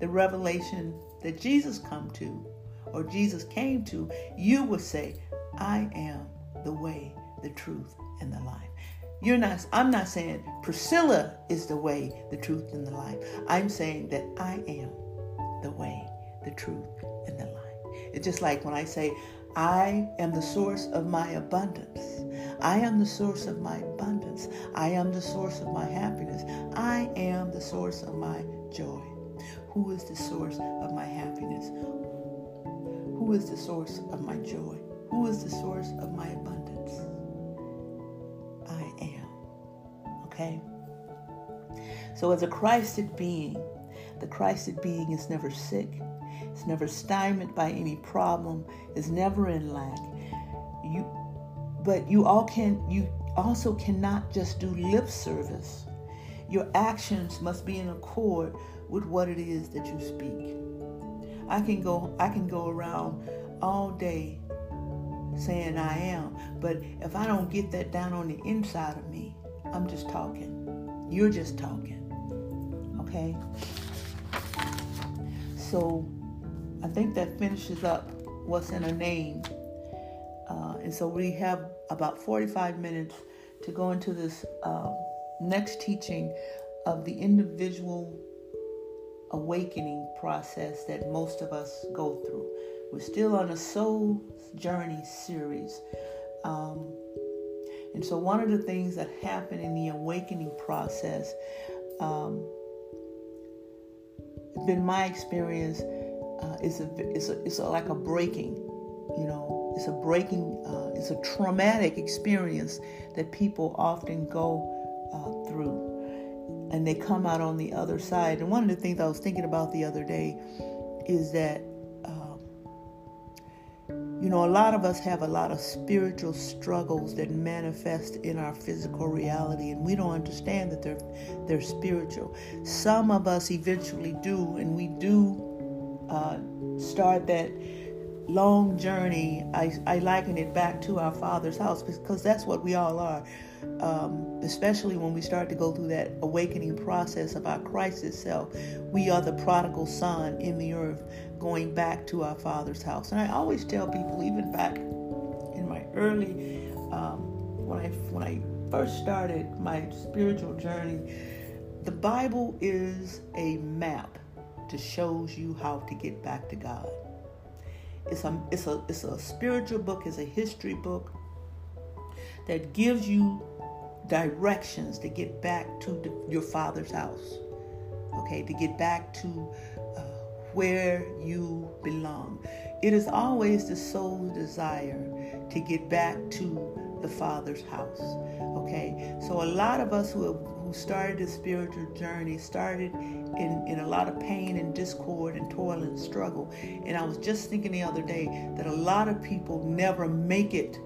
the 0.00 0.08
revelation 0.08 0.94
that 1.22 1.40
Jesus 1.40 1.78
come 1.78 2.10
to 2.12 2.46
or 2.86 3.04
Jesus 3.04 3.44
came 3.44 3.84
to, 3.86 4.10
you 4.36 4.62
will 4.62 4.78
say, 4.78 5.20
I 5.58 5.90
am 5.94 6.26
the 6.64 6.72
way, 6.72 7.14
the 7.42 7.50
truth, 7.50 7.94
and 8.20 8.32
the 8.32 8.40
life. 8.40 8.68
You're 9.20 9.38
not 9.38 9.66
I'm 9.72 9.90
not 9.90 10.06
saying 10.06 10.44
Priscilla 10.62 11.34
is 11.48 11.66
the 11.66 11.76
way, 11.76 12.12
the 12.30 12.36
truth, 12.36 12.72
and 12.72 12.86
the 12.86 12.92
life. 12.92 13.18
I'm 13.48 13.68
saying 13.68 14.10
that 14.10 14.24
I 14.38 14.62
am 14.68 14.90
the 15.62 15.72
way, 15.72 16.06
the 16.44 16.52
truth, 16.52 16.86
and 17.26 17.38
the 17.38 17.46
life. 17.46 17.57
It's 18.12 18.24
just 18.24 18.42
like 18.42 18.64
when 18.64 18.74
I 18.74 18.84
say, 18.84 19.12
I 19.56 20.08
am 20.18 20.32
the 20.32 20.42
source 20.42 20.86
of 20.92 21.06
my 21.06 21.30
abundance. 21.30 22.22
I 22.60 22.78
am 22.78 22.98
the 22.98 23.06
source 23.06 23.46
of 23.46 23.60
my 23.60 23.76
abundance. 23.76 24.48
I 24.74 24.88
am 24.88 25.12
the 25.12 25.20
source 25.20 25.60
of 25.60 25.68
my 25.72 25.84
happiness. 25.84 26.42
I 26.74 27.10
am 27.16 27.50
the 27.50 27.60
source 27.60 28.02
of 28.02 28.14
my 28.14 28.44
joy. 28.70 29.02
Who 29.70 29.90
is 29.90 30.04
the 30.04 30.16
source 30.16 30.58
of 30.58 30.92
my 30.92 31.04
happiness? 31.04 31.70
Who 33.18 33.32
is 33.32 33.50
the 33.50 33.56
source 33.56 34.00
of 34.12 34.22
my 34.22 34.36
joy? 34.38 34.78
Who 35.10 35.26
is 35.26 35.42
the 35.42 35.50
source 35.50 35.90
of 36.00 36.14
my 36.14 36.28
abundance? 36.28 36.92
I 38.68 38.82
am. 39.02 39.28
Okay? 40.26 40.60
So, 42.16 42.32
as 42.32 42.42
a 42.42 42.48
Christed 42.48 43.16
being, 43.16 43.56
the 44.20 44.26
Christed 44.26 44.80
being 44.82 45.12
is 45.12 45.30
never 45.30 45.50
sick, 45.50 46.00
it's 46.58 46.66
never 46.66 46.88
stymied 46.88 47.54
by 47.54 47.70
any 47.70 47.94
problem, 47.94 48.64
is 48.96 49.12
never 49.12 49.48
in 49.48 49.72
lack. 49.72 49.98
You 50.82 51.06
but 51.84 52.10
you 52.10 52.24
all 52.24 52.46
can 52.46 52.82
you 52.90 53.08
also 53.36 53.74
cannot 53.74 54.32
just 54.32 54.58
do 54.58 54.66
lip 54.70 55.08
service. 55.08 55.86
Your 56.50 56.68
actions 56.74 57.40
must 57.40 57.64
be 57.64 57.78
in 57.78 57.90
accord 57.90 58.56
with 58.88 59.04
what 59.04 59.28
it 59.28 59.38
is 59.38 59.68
that 59.68 59.86
you 59.86 60.00
speak. 60.00 60.56
I 61.48 61.60
can 61.60 61.80
go 61.80 62.12
I 62.18 62.28
can 62.28 62.48
go 62.48 62.68
around 62.68 63.30
all 63.62 63.92
day 63.92 64.40
saying 65.36 65.78
I 65.78 65.96
am, 65.96 66.36
but 66.58 66.78
if 67.00 67.14
I 67.14 67.28
don't 67.28 67.48
get 67.52 67.70
that 67.70 67.92
down 67.92 68.12
on 68.12 68.26
the 68.26 68.40
inside 68.44 68.96
of 68.96 69.08
me, 69.08 69.36
I'm 69.72 69.88
just 69.88 70.08
talking. 70.08 71.06
You're 71.08 71.30
just 71.30 71.56
talking. 71.56 72.02
Okay? 72.98 73.36
So 75.56 76.08
I 76.82 76.88
think 76.88 77.14
that 77.14 77.38
finishes 77.38 77.84
up 77.84 78.10
what's 78.46 78.70
in 78.70 78.84
a 78.84 78.92
name. 78.92 79.42
Uh, 80.48 80.76
and 80.82 80.92
so 80.92 81.06
we 81.06 81.32
have 81.32 81.70
about 81.90 82.22
45 82.22 82.78
minutes 82.78 83.14
to 83.64 83.72
go 83.72 83.90
into 83.90 84.12
this 84.12 84.44
uh, 84.62 84.92
next 85.40 85.80
teaching 85.80 86.34
of 86.86 87.04
the 87.04 87.12
individual 87.12 88.18
awakening 89.32 90.08
process 90.20 90.84
that 90.84 91.10
most 91.10 91.42
of 91.42 91.52
us 91.52 91.84
go 91.94 92.22
through. 92.24 92.46
We're 92.92 93.00
still 93.00 93.36
on 93.36 93.50
a 93.50 93.56
soul 93.56 94.22
journey 94.54 95.02
series. 95.04 95.80
Um, 96.44 96.94
and 97.94 98.04
so, 98.04 98.16
one 98.16 98.40
of 98.40 98.50
the 98.50 98.58
things 98.58 98.94
that 98.96 99.10
happen 99.22 99.60
in 99.60 99.74
the 99.74 99.88
awakening 99.88 100.52
process, 100.64 101.34
um, 102.00 102.46
been 104.66 104.84
my 104.84 105.04
experience, 105.04 105.82
uh, 106.40 106.56
it's 106.62 106.80
a 106.80 106.88
it's 106.98 107.28
a 107.28 107.42
it's 107.44 107.58
a, 107.58 107.64
like 107.64 107.88
a 107.88 107.94
breaking, 107.94 108.54
you 109.16 109.26
know, 109.26 109.74
it's 109.76 109.88
a 109.88 109.92
breaking, 109.92 110.62
uh, 110.66 110.98
it's 110.98 111.10
a 111.10 111.20
traumatic 111.36 111.98
experience 111.98 112.80
that 113.16 113.32
people 113.32 113.74
often 113.78 114.28
go 114.28 114.74
uh, 115.12 115.48
through, 115.50 116.70
and 116.72 116.86
they 116.86 116.94
come 116.94 117.26
out 117.26 117.40
on 117.40 117.56
the 117.56 117.72
other 117.72 117.98
side. 117.98 118.38
And 118.40 118.50
one 118.50 118.62
of 118.64 118.68
the 118.68 118.76
things 118.76 119.00
I 119.00 119.06
was 119.06 119.18
thinking 119.18 119.44
about 119.44 119.72
the 119.72 119.84
other 119.84 120.04
day 120.04 120.38
is 121.06 121.32
that. 121.32 121.60
Um, 122.04 122.40
you 124.20 124.28
know, 124.28 124.44
a 124.44 124.50
lot 124.50 124.74
of 124.74 124.84
us 124.84 124.98
have 124.98 125.22
a 125.22 125.28
lot 125.28 125.52
of 125.52 125.60
spiritual 125.60 126.32
struggles 126.34 127.14
that 127.14 127.30
manifest 127.30 128.16
in 128.16 128.36
our 128.36 128.52
physical 128.52 129.06
reality, 129.06 129.70
and 129.70 129.84
we 129.84 129.94
don't 129.94 130.10
understand 130.10 130.72
that 130.72 130.82
they're 130.82 130.98
they're 131.46 131.60
spiritual. 131.60 132.34
Some 132.64 133.12
of 133.12 133.28
us 133.28 133.52
eventually 133.52 134.16
do, 134.20 134.56
and 134.56 134.74
we 134.74 134.88
do 134.88 135.47
uh, 136.08 136.38
start 136.78 137.26
that 137.26 137.50
long 138.28 138.78
journey, 138.78 139.44
I, 139.54 139.72
I 139.86 139.98
liken 139.98 140.36
it 140.36 140.52
back 140.52 140.82
to 140.82 140.98
our 140.98 141.12
Father's 141.12 141.56
house 141.56 141.82
because 141.82 142.22
that's 142.22 142.44
what 142.44 142.62
we 142.62 142.74
all 142.74 142.98
are. 142.98 143.24
Um, 143.80 144.40
especially 144.42 144.96
when 144.96 145.14
we 145.14 145.20
start 145.20 145.48
to 145.48 145.54
go 145.54 145.72
through 145.72 145.88
that 145.88 146.12
awakening 146.22 146.76
process 146.76 147.34
of 147.34 147.46
our 147.46 147.58
Christ 147.58 148.04
itself. 148.04 148.54
We 148.92 149.10
are 149.10 149.20
the 149.20 149.32
prodigal 149.32 149.86
son 149.86 150.40
in 150.40 150.58
the 150.58 150.74
earth 150.74 151.02
going 151.38 151.74
back 151.74 152.06
to 152.08 152.22
our 152.22 152.36
Father's 152.36 152.82
house. 152.82 153.12
And 153.12 153.20
I 153.20 153.32
always 153.32 153.64
tell 153.64 153.88
people, 153.88 154.22
even 154.22 154.52
back 154.52 154.76
in 154.76 155.66
my 155.68 155.84
early, 155.94 156.70
um, 156.92 157.66
when 157.66 157.80
I 157.80 157.88
when 158.10 158.22
I 158.22 158.40
first 158.70 158.98
started 158.98 159.58
my 159.58 159.88
spiritual 159.90 160.54
journey, 160.54 161.12
the 161.84 161.92
Bible 161.92 162.56
is 162.60 163.22
a 163.34 163.56
map 163.58 164.17
to 164.68 164.78
shows 164.78 165.36
you 165.36 165.56
how 165.62 165.80
to 165.80 165.94
get 165.94 166.22
back 166.22 166.48
to 166.50 166.56
God. 166.56 166.90
It's 168.10 168.24
a 168.24 168.40
it's 168.50 168.66
a 168.66 168.82
it's 168.88 169.04
a 169.04 169.18
spiritual 169.18 169.80
book, 169.80 170.02
it's 170.06 170.18
a 170.18 170.24
history 170.24 170.74
book 170.74 171.12
that 172.46 172.72
gives 172.72 173.08
you 173.08 173.42
directions 174.08 174.98
to 174.98 175.08
get 175.08 175.42
back 175.42 175.66
to 175.80 175.90
the, 175.90 176.12
your 176.28 176.42
father's 176.42 176.90
house. 176.90 177.34
Okay, 178.20 178.42
to 178.42 178.52
get 178.54 178.78
back 178.78 179.12
to 179.14 179.48
uh, 179.96 180.00
where 180.54 181.06
you 181.22 181.70
belong. 181.84 182.44
It 182.82 182.92
is 182.92 183.06
always 183.06 183.68
the 183.68 183.76
soul's 183.76 184.32
desire 184.32 185.46
to 185.50 185.60
get 185.60 185.88
back 185.88 186.16
to 186.32 186.98
the 187.02 187.08
Father's 187.08 187.62
house. 187.64 188.00
Okay, 188.58 189.16
so 189.26 189.42
a 189.42 189.46
lot 189.46 189.80
of 189.80 189.92
us 189.92 190.12
who 190.12 190.24
have, 190.24 190.36
who 190.68 190.74
started 190.74 191.16
this 191.16 191.34
spiritual 191.34 191.86
journey 191.94 192.36
started 192.36 192.92
in, 192.92 193.64
in 193.66 193.80
a 193.80 193.88
lot 193.88 194.06
of 194.06 194.20
pain 194.20 194.58
and 194.58 194.74
discord 194.74 195.34
and 195.34 195.50
toil 195.50 195.82
and 195.82 195.98
struggle. 195.98 196.52
And 196.62 196.94
I 196.94 197.02
was 197.04 197.16
just 197.16 197.48
thinking 197.48 197.72
the 197.72 197.82
other 197.82 198.02
day 198.02 198.26
that 198.54 198.66
a 198.66 198.72
lot 198.72 199.08
of 199.08 199.22
people 199.22 199.64
never 199.64 200.06
make 200.06 200.52
it 200.52 200.78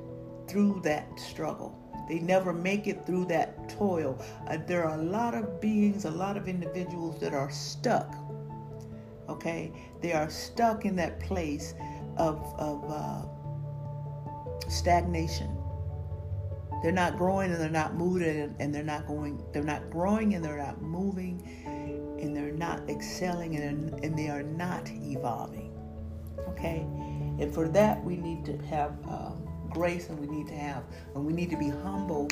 through 0.46 0.82
that 0.84 1.18
struggle. 1.18 1.76
They 2.08 2.20
never 2.20 2.52
make 2.52 2.86
it 2.86 3.04
through 3.04 3.24
that 3.26 3.68
toil. 3.68 4.22
Uh, 4.46 4.58
there 4.68 4.84
are 4.84 4.96
a 5.00 5.02
lot 5.02 5.34
of 5.34 5.60
beings, 5.60 6.04
a 6.04 6.10
lot 6.12 6.36
of 6.36 6.46
individuals 6.46 7.18
that 7.18 7.34
are 7.34 7.50
stuck. 7.50 8.14
Okay? 9.28 9.72
They 10.00 10.12
are 10.12 10.30
stuck 10.30 10.84
in 10.84 10.94
that 10.96 11.18
place 11.18 11.74
of, 12.16 12.54
of 12.56 12.84
uh, 12.88 14.68
stagnation. 14.68 15.61
They're 16.82 16.92
not 16.92 17.16
growing 17.16 17.52
and 17.52 17.60
they're 17.60 17.70
not 17.70 17.94
moving 17.94 18.54
and 18.58 18.74
they're 18.74 18.82
not 18.82 19.06
going, 19.06 19.42
they're 19.52 19.62
not 19.62 19.88
growing 19.90 20.34
and 20.34 20.44
they're 20.44 20.58
not 20.58 20.82
moving 20.82 21.40
and 22.20 22.36
they're 22.36 22.52
not 22.52 22.88
excelling 22.88 23.56
and, 23.56 23.92
and 24.04 24.18
they 24.18 24.28
are 24.28 24.42
not 24.42 24.90
evolving. 24.90 25.72
Okay? 26.48 26.80
And 27.38 27.52
for 27.52 27.68
that, 27.68 28.02
we 28.04 28.16
need 28.16 28.44
to 28.46 28.56
have 28.66 28.90
um, 29.08 29.48
grace 29.70 30.08
and 30.08 30.18
we 30.18 30.26
need 30.26 30.48
to 30.48 30.54
have, 30.54 30.84
and 31.14 31.24
we 31.24 31.32
need 31.32 31.50
to 31.50 31.56
be 31.56 31.68
humble 31.68 32.28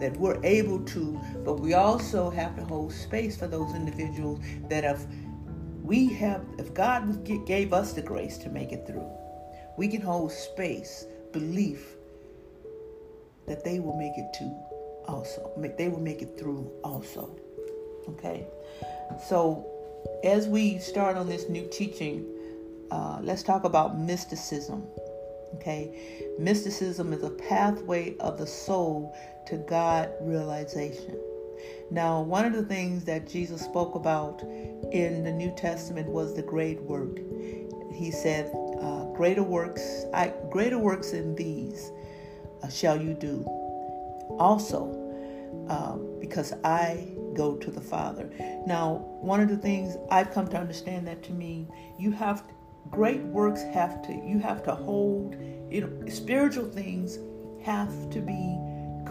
that 0.00 0.16
we're 0.16 0.42
able 0.44 0.80
to, 0.80 1.20
but 1.44 1.60
we 1.60 1.74
also 1.74 2.30
have 2.30 2.56
to 2.56 2.64
hold 2.64 2.92
space 2.92 3.36
for 3.36 3.46
those 3.46 3.74
individuals 3.74 4.40
that 4.68 4.84
if 4.84 5.04
we 5.82 6.12
have, 6.14 6.44
if 6.58 6.72
God 6.72 7.24
gave 7.46 7.72
us 7.72 7.92
the 7.92 8.02
grace 8.02 8.38
to 8.38 8.48
make 8.48 8.72
it 8.72 8.86
through, 8.86 9.08
we 9.76 9.88
can 9.88 10.00
hold 10.00 10.32
space, 10.32 11.06
belief 11.32 11.97
that 13.48 13.64
they 13.64 13.80
will 13.80 13.96
make 13.96 14.16
it 14.16 14.32
to 14.34 14.54
also. 15.06 15.50
They 15.56 15.88
will 15.88 16.00
make 16.00 16.22
it 16.22 16.38
through 16.38 16.70
also. 16.84 17.30
Okay? 18.08 18.46
So, 19.26 19.66
as 20.22 20.46
we 20.46 20.78
start 20.78 21.16
on 21.16 21.28
this 21.28 21.48
new 21.48 21.66
teaching, 21.70 22.24
uh, 22.90 23.18
let's 23.22 23.42
talk 23.42 23.64
about 23.64 23.98
mysticism. 23.98 24.86
Okay, 25.54 26.34
mysticism 26.38 27.12
is 27.14 27.22
a 27.22 27.30
pathway 27.30 28.16
of 28.18 28.36
the 28.36 28.46
soul 28.46 29.16
to 29.46 29.56
God 29.56 30.10
realization. 30.20 31.18
Now, 31.90 32.20
one 32.20 32.44
of 32.44 32.52
the 32.52 32.64
things 32.64 33.04
that 33.04 33.26
Jesus 33.26 33.62
spoke 33.62 33.94
about 33.94 34.42
in 34.92 35.24
the 35.24 35.32
New 35.32 35.50
Testament 35.56 36.06
was 36.06 36.34
the 36.34 36.42
great 36.42 36.80
work. 36.82 37.18
He 37.94 38.10
said, 38.10 38.52
uh, 38.78 39.04
"Greater 39.14 39.42
works, 39.42 40.04
I, 40.12 40.34
greater 40.50 40.78
works 40.78 41.12
than 41.12 41.34
these, 41.34 41.90
shall 42.70 43.00
you 43.00 43.14
do." 43.14 43.44
Also, 44.38 44.82
um, 45.68 46.18
because 46.20 46.52
I 46.64 47.08
go 47.34 47.56
to 47.56 47.70
the 47.70 47.80
Father. 47.80 48.30
Now, 48.66 49.04
one 49.20 49.40
of 49.40 49.48
the 49.48 49.56
things 49.56 49.96
I've 50.10 50.30
come 50.32 50.48
to 50.48 50.58
understand 50.58 51.06
that 51.06 51.22
to 51.24 51.32
mean 51.32 51.70
you 51.98 52.10
have 52.12 52.42
great 52.90 53.20
works 53.20 53.62
have 53.74 54.02
to 54.02 54.12
you 54.12 54.38
have 54.38 54.62
to 54.62 54.74
hold 54.74 55.36
you 55.70 55.82
know 55.82 56.08
spiritual 56.08 56.64
things 56.64 57.18
have 57.62 58.10
to 58.10 58.20
be 58.20 58.58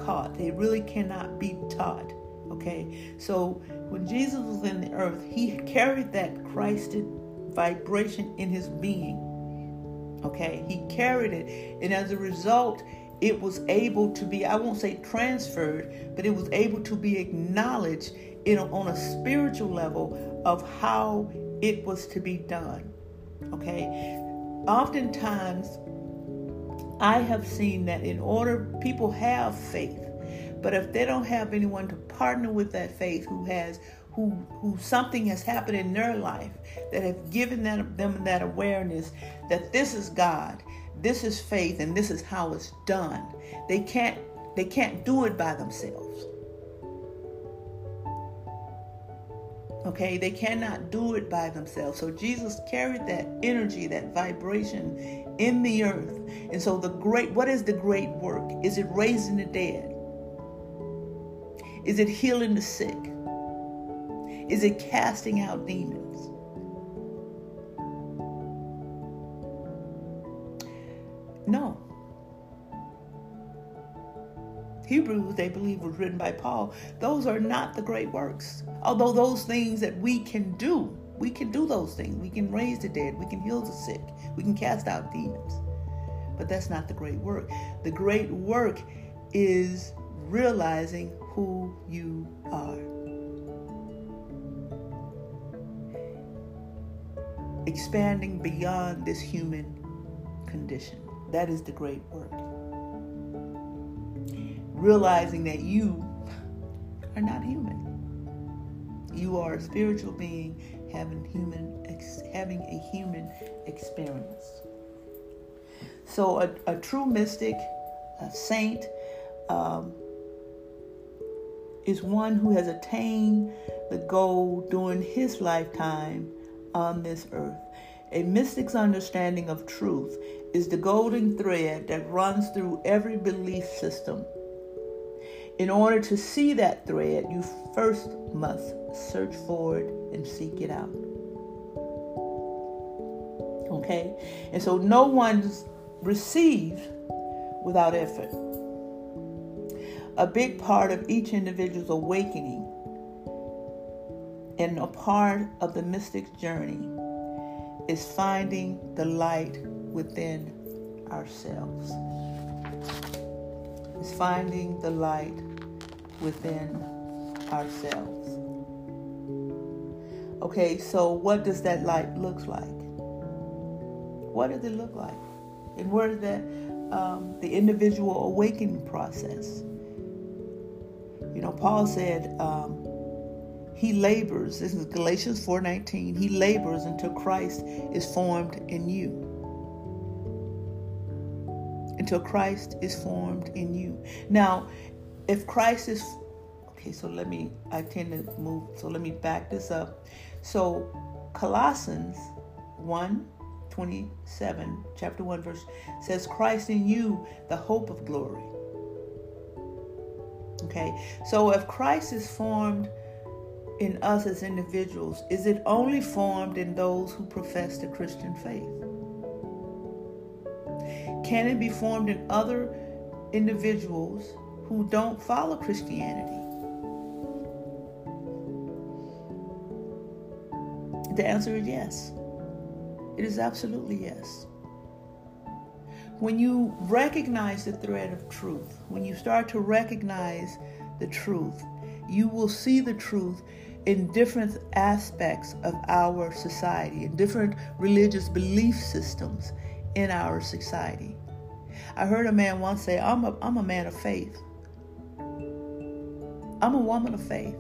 caught. 0.04 0.38
They 0.38 0.52
really 0.52 0.82
cannot 0.82 1.40
be 1.40 1.58
taught. 1.70 2.14
Okay, 2.52 3.14
so 3.18 3.62
when 3.90 4.08
Jesus 4.08 4.40
was 4.40 4.64
in 4.64 4.82
the 4.82 4.94
earth, 4.94 5.22
he 5.30 5.58
carried 5.68 6.12
that 6.14 6.44
Christed 6.46 7.06
vibration 7.50 8.34
in 8.38 8.50
his 8.50 8.70
being. 8.70 9.18
Okay, 10.24 10.64
he 10.68 10.84
carried 10.94 11.34
it, 11.34 11.78
and 11.82 11.94
as 11.94 12.12
a 12.12 12.18
result, 12.18 12.82
it 13.22 13.40
was 13.40 13.62
able 13.68 14.12
to 14.14 14.26
be, 14.26 14.46
I 14.46 14.56
won't 14.56 14.80
say 14.80 15.00
transferred, 15.04 16.16
but 16.16 16.26
it 16.26 16.36
was 16.36 16.50
able 16.52 16.82
to 16.82 16.96
be 16.96 17.18
acknowledged 17.18 18.14
in 18.46 18.60
on 18.60 18.88
a 18.90 18.96
spiritual 18.96 19.70
level 19.70 20.42
of 20.46 20.68
how 20.80 21.32
it 21.62 21.84
was 21.86 22.08
to 22.08 22.20
be 22.20 22.38
done. 22.38 22.92
Okay? 23.54 23.86
Oftentimes, 24.68 25.80
I 27.00 27.20
have 27.20 27.46
seen 27.46 27.86
that 27.86 28.04
in 28.04 28.20
order, 28.20 28.74
people 28.82 29.12
have 29.12 29.58
faith, 29.58 30.00
but 30.62 30.74
if 30.74 30.92
they 30.92 31.06
don't 31.06 31.26
have 31.26 31.54
anyone 31.54 31.88
to 31.88 31.96
partner 31.96 32.52
with 32.52 32.72
that 32.72 32.98
faith 32.98 33.26
who 33.28 33.46
has 33.46 33.80
who 34.12 34.32
who 34.50 34.76
something 34.80 35.28
has 35.28 35.44
happened 35.44 35.78
in 35.78 35.94
their 35.94 36.18
life 36.18 36.52
that 36.92 37.04
have 37.04 37.30
given 37.30 37.62
them, 37.62 37.94
them 37.98 38.24
that 38.24 38.42
awareness 38.42 39.12
that 39.48 39.72
this 39.72 39.94
is 39.94 40.10
God, 40.10 40.64
this 41.02 41.24
is 41.24 41.40
faith, 41.40 41.80
and 41.80 41.96
this 41.96 42.10
is 42.10 42.22
how 42.22 42.54
it's 42.54 42.72
done. 42.86 43.26
They 43.68 43.80
can't 43.80 44.18
they 44.56 44.66
can't 44.66 45.06
do 45.06 45.26
it 45.26 45.38
by 45.38 45.54
themselves. 45.54 46.26
Okay, 49.86 50.18
they 50.18 50.32
cannot 50.32 50.92
do 50.92 51.16
it 51.16 51.30
by 51.30 51.50
themselves. 51.50 52.00
So 52.00 52.12
Jesus 52.12 52.60
carried 52.70 53.08
that 53.08 53.28
energy, 53.44 53.88
that 53.88 54.14
vibration 54.14 54.98
in 55.38 55.64
the 55.64 55.84
earth. 55.84 56.20
And 56.52 56.62
so 56.62 56.78
the 56.78 56.90
great 56.90 57.32
what 57.32 57.48
is 57.48 57.64
the 57.64 57.74
great 57.74 58.10
work? 58.10 58.52
Is 58.64 58.78
it 58.78 58.88
raising 58.90 59.38
the 59.38 59.46
dead? 59.46 59.94
Is 61.86 62.00
it 62.00 62.10
healing 62.10 62.56
the 62.56 62.62
sick? 62.62 62.98
Is 64.50 64.64
it 64.64 64.80
casting 64.80 65.42
out 65.42 65.68
demons? 65.68 66.07
No. 71.48 71.78
Hebrews, 74.86 75.36
they 75.36 75.50
believe, 75.50 75.80
was 75.80 75.98
written 75.98 76.18
by 76.18 76.32
Paul. 76.32 76.74
Those 77.00 77.26
are 77.26 77.40
not 77.40 77.74
the 77.74 77.82
great 77.82 78.12
works. 78.12 78.64
Although 78.84 79.12
those 79.12 79.44
things 79.44 79.82
that 79.82 79.98
we 79.98 80.20
can 80.20 80.52
do, 80.58 80.98
we 81.18 81.30
can 81.30 81.52
do 81.52 81.66
those 81.66 81.96
things. 81.96 82.16
We 82.16 82.30
can 82.30 82.52
raise 82.52 82.80
the 82.80 82.90
dead, 82.90 83.18
we 83.18 83.26
can 83.26 83.42
heal 83.42 83.62
the 83.62 83.72
sick, 83.72 84.02
we 84.36 84.44
can 84.44 84.56
cast 84.56 84.88
out 84.88 85.12
demons. 85.12 85.54
But 86.38 86.48
that's 86.48 86.70
not 86.70 86.88
the 86.88 86.94
great 86.94 87.16
work. 87.16 87.50
The 87.84 87.92
great 87.92 88.30
work 88.30 88.80
is 89.34 89.94
realizing 90.30 91.12
who 91.20 91.76
you 91.90 92.28
are. 92.52 92.78
expanding 97.68 98.40
beyond 98.40 99.06
this 99.06 99.20
human 99.20 99.66
condition. 100.48 101.07
That 101.32 101.50
is 101.50 101.62
the 101.62 101.72
great 101.72 102.02
work. 102.12 102.32
Realizing 104.74 105.44
that 105.46 105.60
you 105.60 106.04
are 107.16 107.22
not 107.22 107.44
human. 107.44 107.76
You 109.14 109.38
are 109.38 109.56
a 109.56 109.62
spiritual 109.62 110.12
being 110.12 110.62
having 110.92 111.26
human 111.26 111.78
having 112.34 112.62
a 112.62 112.80
human 112.92 113.32
experience. 113.66 114.62
So 116.06 116.42
a, 116.42 116.50
a 116.68 116.76
true 116.78 117.06
mystic, 117.06 117.56
a 118.22 118.32
saint, 118.32 118.86
um, 119.50 119.92
is 121.86 122.04
one 122.04 122.36
who 122.36 122.52
has 122.52 122.68
attained 122.68 123.52
the 123.90 123.98
goal 123.98 124.68
during 124.70 125.02
his 125.02 125.42
lifetime 125.42 126.32
on 126.74 127.02
this 127.02 127.28
earth. 127.32 127.67
A 128.14 128.24
mystic's 128.24 128.74
understanding 128.74 129.50
of 129.50 129.66
truth 129.66 130.18
is 130.54 130.70
the 130.70 130.78
golden 130.78 131.38
thread 131.38 131.90
that 131.90 132.10
runs 132.10 132.50
through 132.52 132.82
every 132.86 133.18
belief 133.18 133.66
system. 133.66 134.26
In 135.60 135.70
order 135.70 136.00
to 136.00 136.16
see 136.16 136.54
that 136.54 136.88
thread, 136.88 137.26
you 137.30 137.44
first 137.76 138.10
must 138.34 138.74
search 138.94 139.36
for 139.46 139.80
it 139.80 139.88
and 140.14 140.26
seek 140.26 140.62
it 140.62 140.72
out. 140.72 140.90
Okay? 143.72 144.16
And 144.54 144.64
so 144.64 144.78
no 144.78 145.06
one's 145.08 145.66
received 146.02 146.88
without 147.66 147.94
effort. 147.94 148.30
A 150.18 150.26
big 150.26 150.60
part 150.60 150.92
of 150.92 151.10
each 151.10 151.34
individual's 151.34 151.90
awakening 151.90 152.64
and 154.60 154.80
a 154.80 154.88
part 154.88 155.48
of 155.60 155.74
the 155.74 155.84
mystic's 155.84 156.32
journey 156.40 156.97
is 157.88 158.06
finding 158.06 158.96
the 158.96 159.06
light 159.06 159.58
within 159.66 160.52
ourselves. 161.12 161.92
Is 164.02 164.14
finding 164.18 164.80
the 164.82 164.92
light 164.92 165.34
within 166.22 166.76
ourselves. 167.52 168.28
Okay, 170.42 170.78
so 170.78 171.12
what 171.12 171.44
does 171.44 171.62
that 171.64 171.84
light 171.84 172.16
look 172.18 172.46
like? 172.46 172.78
What 174.34 174.52
does 174.52 174.64
it 174.64 174.74
look 174.74 174.96
like? 174.96 175.18
And 175.78 175.92
where 175.92 176.12
is 176.12 176.20
that 176.20 176.42
um, 176.92 177.36
the 177.42 177.54
individual 177.54 178.26
awakening 178.26 178.86
process? 178.86 179.64
You 181.34 181.42
know, 181.42 181.52
Paul 181.52 181.88
said, 181.88 182.36
um, 182.40 182.87
he 183.78 183.94
labors. 183.94 184.60
This 184.60 184.74
is 184.74 184.86
galatians 184.86 185.46
4.19 185.46 186.18
he 186.18 186.30
labors 186.30 186.84
until 186.84 187.12
christ 187.12 187.64
is 187.94 188.12
formed 188.12 188.56
in 188.68 188.90
you. 188.90 189.24
Until 192.00 192.20
christ 192.20 192.76
is 192.82 193.02
formed 193.02 193.50
in 193.50 193.76
you. 193.76 194.04
Now 194.30 194.68
if 195.28 195.46
christ 195.46 195.90
is 195.90 196.04
okay 196.70 196.92
so 196.92 197.08
let 197.08 197.28
me 197.28 197.52
i 197.72 197.82
tend 197.82 198.12
to 198.12 198.32
move 198.40 198.80
so 198.80 198.88
let 198.88 199.02
me 199.02 199.12
back 199.12 199.50
this 199.52 199.70
up. 199.70 200.08
So 200.42 200.90
colossians 201.34 202.18
1 202.78 203.28
27 203.70 204.86
chapter 204.98 205.24
1 205.24 205.44
verse 205.44 205.64
says 206.02 206.26
christ 206.26 206.72
in 206.72 206.88
you 206.88 207.28
the 207.48 207.56
hope 207.56 207.92
of 207.92 208.06
glory. 208.06 208.42
Okay 210.64 210.92
so 211.30 211.52
if 211.52 211.68
christ 211.68 212.12
is 212.12 212.28
formed 212.28 212.90
in 213.80 214.02
us 214.02 214.26
as 214.26 214.44
individuals? 214.44 215.24
Is 215.30 215.46
it 215.46 215.62
only 215.66 216.02
formed 216.02 216.58
in 216.58 216.76
those 216.76 217.14
who 217.14 217.26
profess 217.26 217.78
the 217.78 217.88
Christian 217.88 218.34
faith? 218.36 218.64
Can 221.28 221.48
it 221.48 221.60
be 221.60 221.70
formed 221.70 222.10
in 222.10 222.26
other 222.30 222.74
individuals 223.34 224.34
who 224.66 224.88
don't 224.90 225.22
follow 225.22 225.58
Christianity? 225.58 226.44
The 231.16 231.26
answer 231.26 231.56
is 231.56 231.68
yes. 231.68 232.12
It 233.18 233.26
is 233.26 233.40
absolutely 233.40 233.96
yes. 233.96 234.46
When 236.20 236.40
you 236.40 236.76
recognize 236.82 237.66
the 237.66 237.74
thread 237.74 238.14
of 238.14 238.30
truth, 238.30 238.80
when 238.90 239.04
you 239.04 239.16
start 239.16 239.50
to 239.50 239.60
recognize 239.60 240.58
the 241.00 241.08
truth, 241.08 241.64
you 242.08 242.28
will 242.28 242.50
see 242.50 242.80
the 242.80 242.94
truth 242.94 243.42
in 243.88 244.12
different 244.12 244.58
aspects 244.74 245.56
of 245.64 245.74
our 245.88 246.34
society, 246.34 247.06
in 247.06 247.16
different 247.16 247.56
religious 247.80 248.28
belief 248.28 248.76
systems 248.76 249.54
in 249.96 250.12
our 250.12 250.42
society. 250.42 251.16
I 251.96 252.06
heard 252.06 252.28
a 252.28 252.32
man 252.34 252.60
once 252.60 252.82
say, 252.82 253.00
I'm 253.00 253.24
a, 253.24 253.38
I'm 253.42 253.56
a 253.56 253.64
man 253.64 253.88
of 253.88 253.96
faith. 253.96 254.38
I'm 256.62 256.76
a 256.76 256.80
woman 256.80 257.14
of 257.14 257.24
faith. 257.24 257.56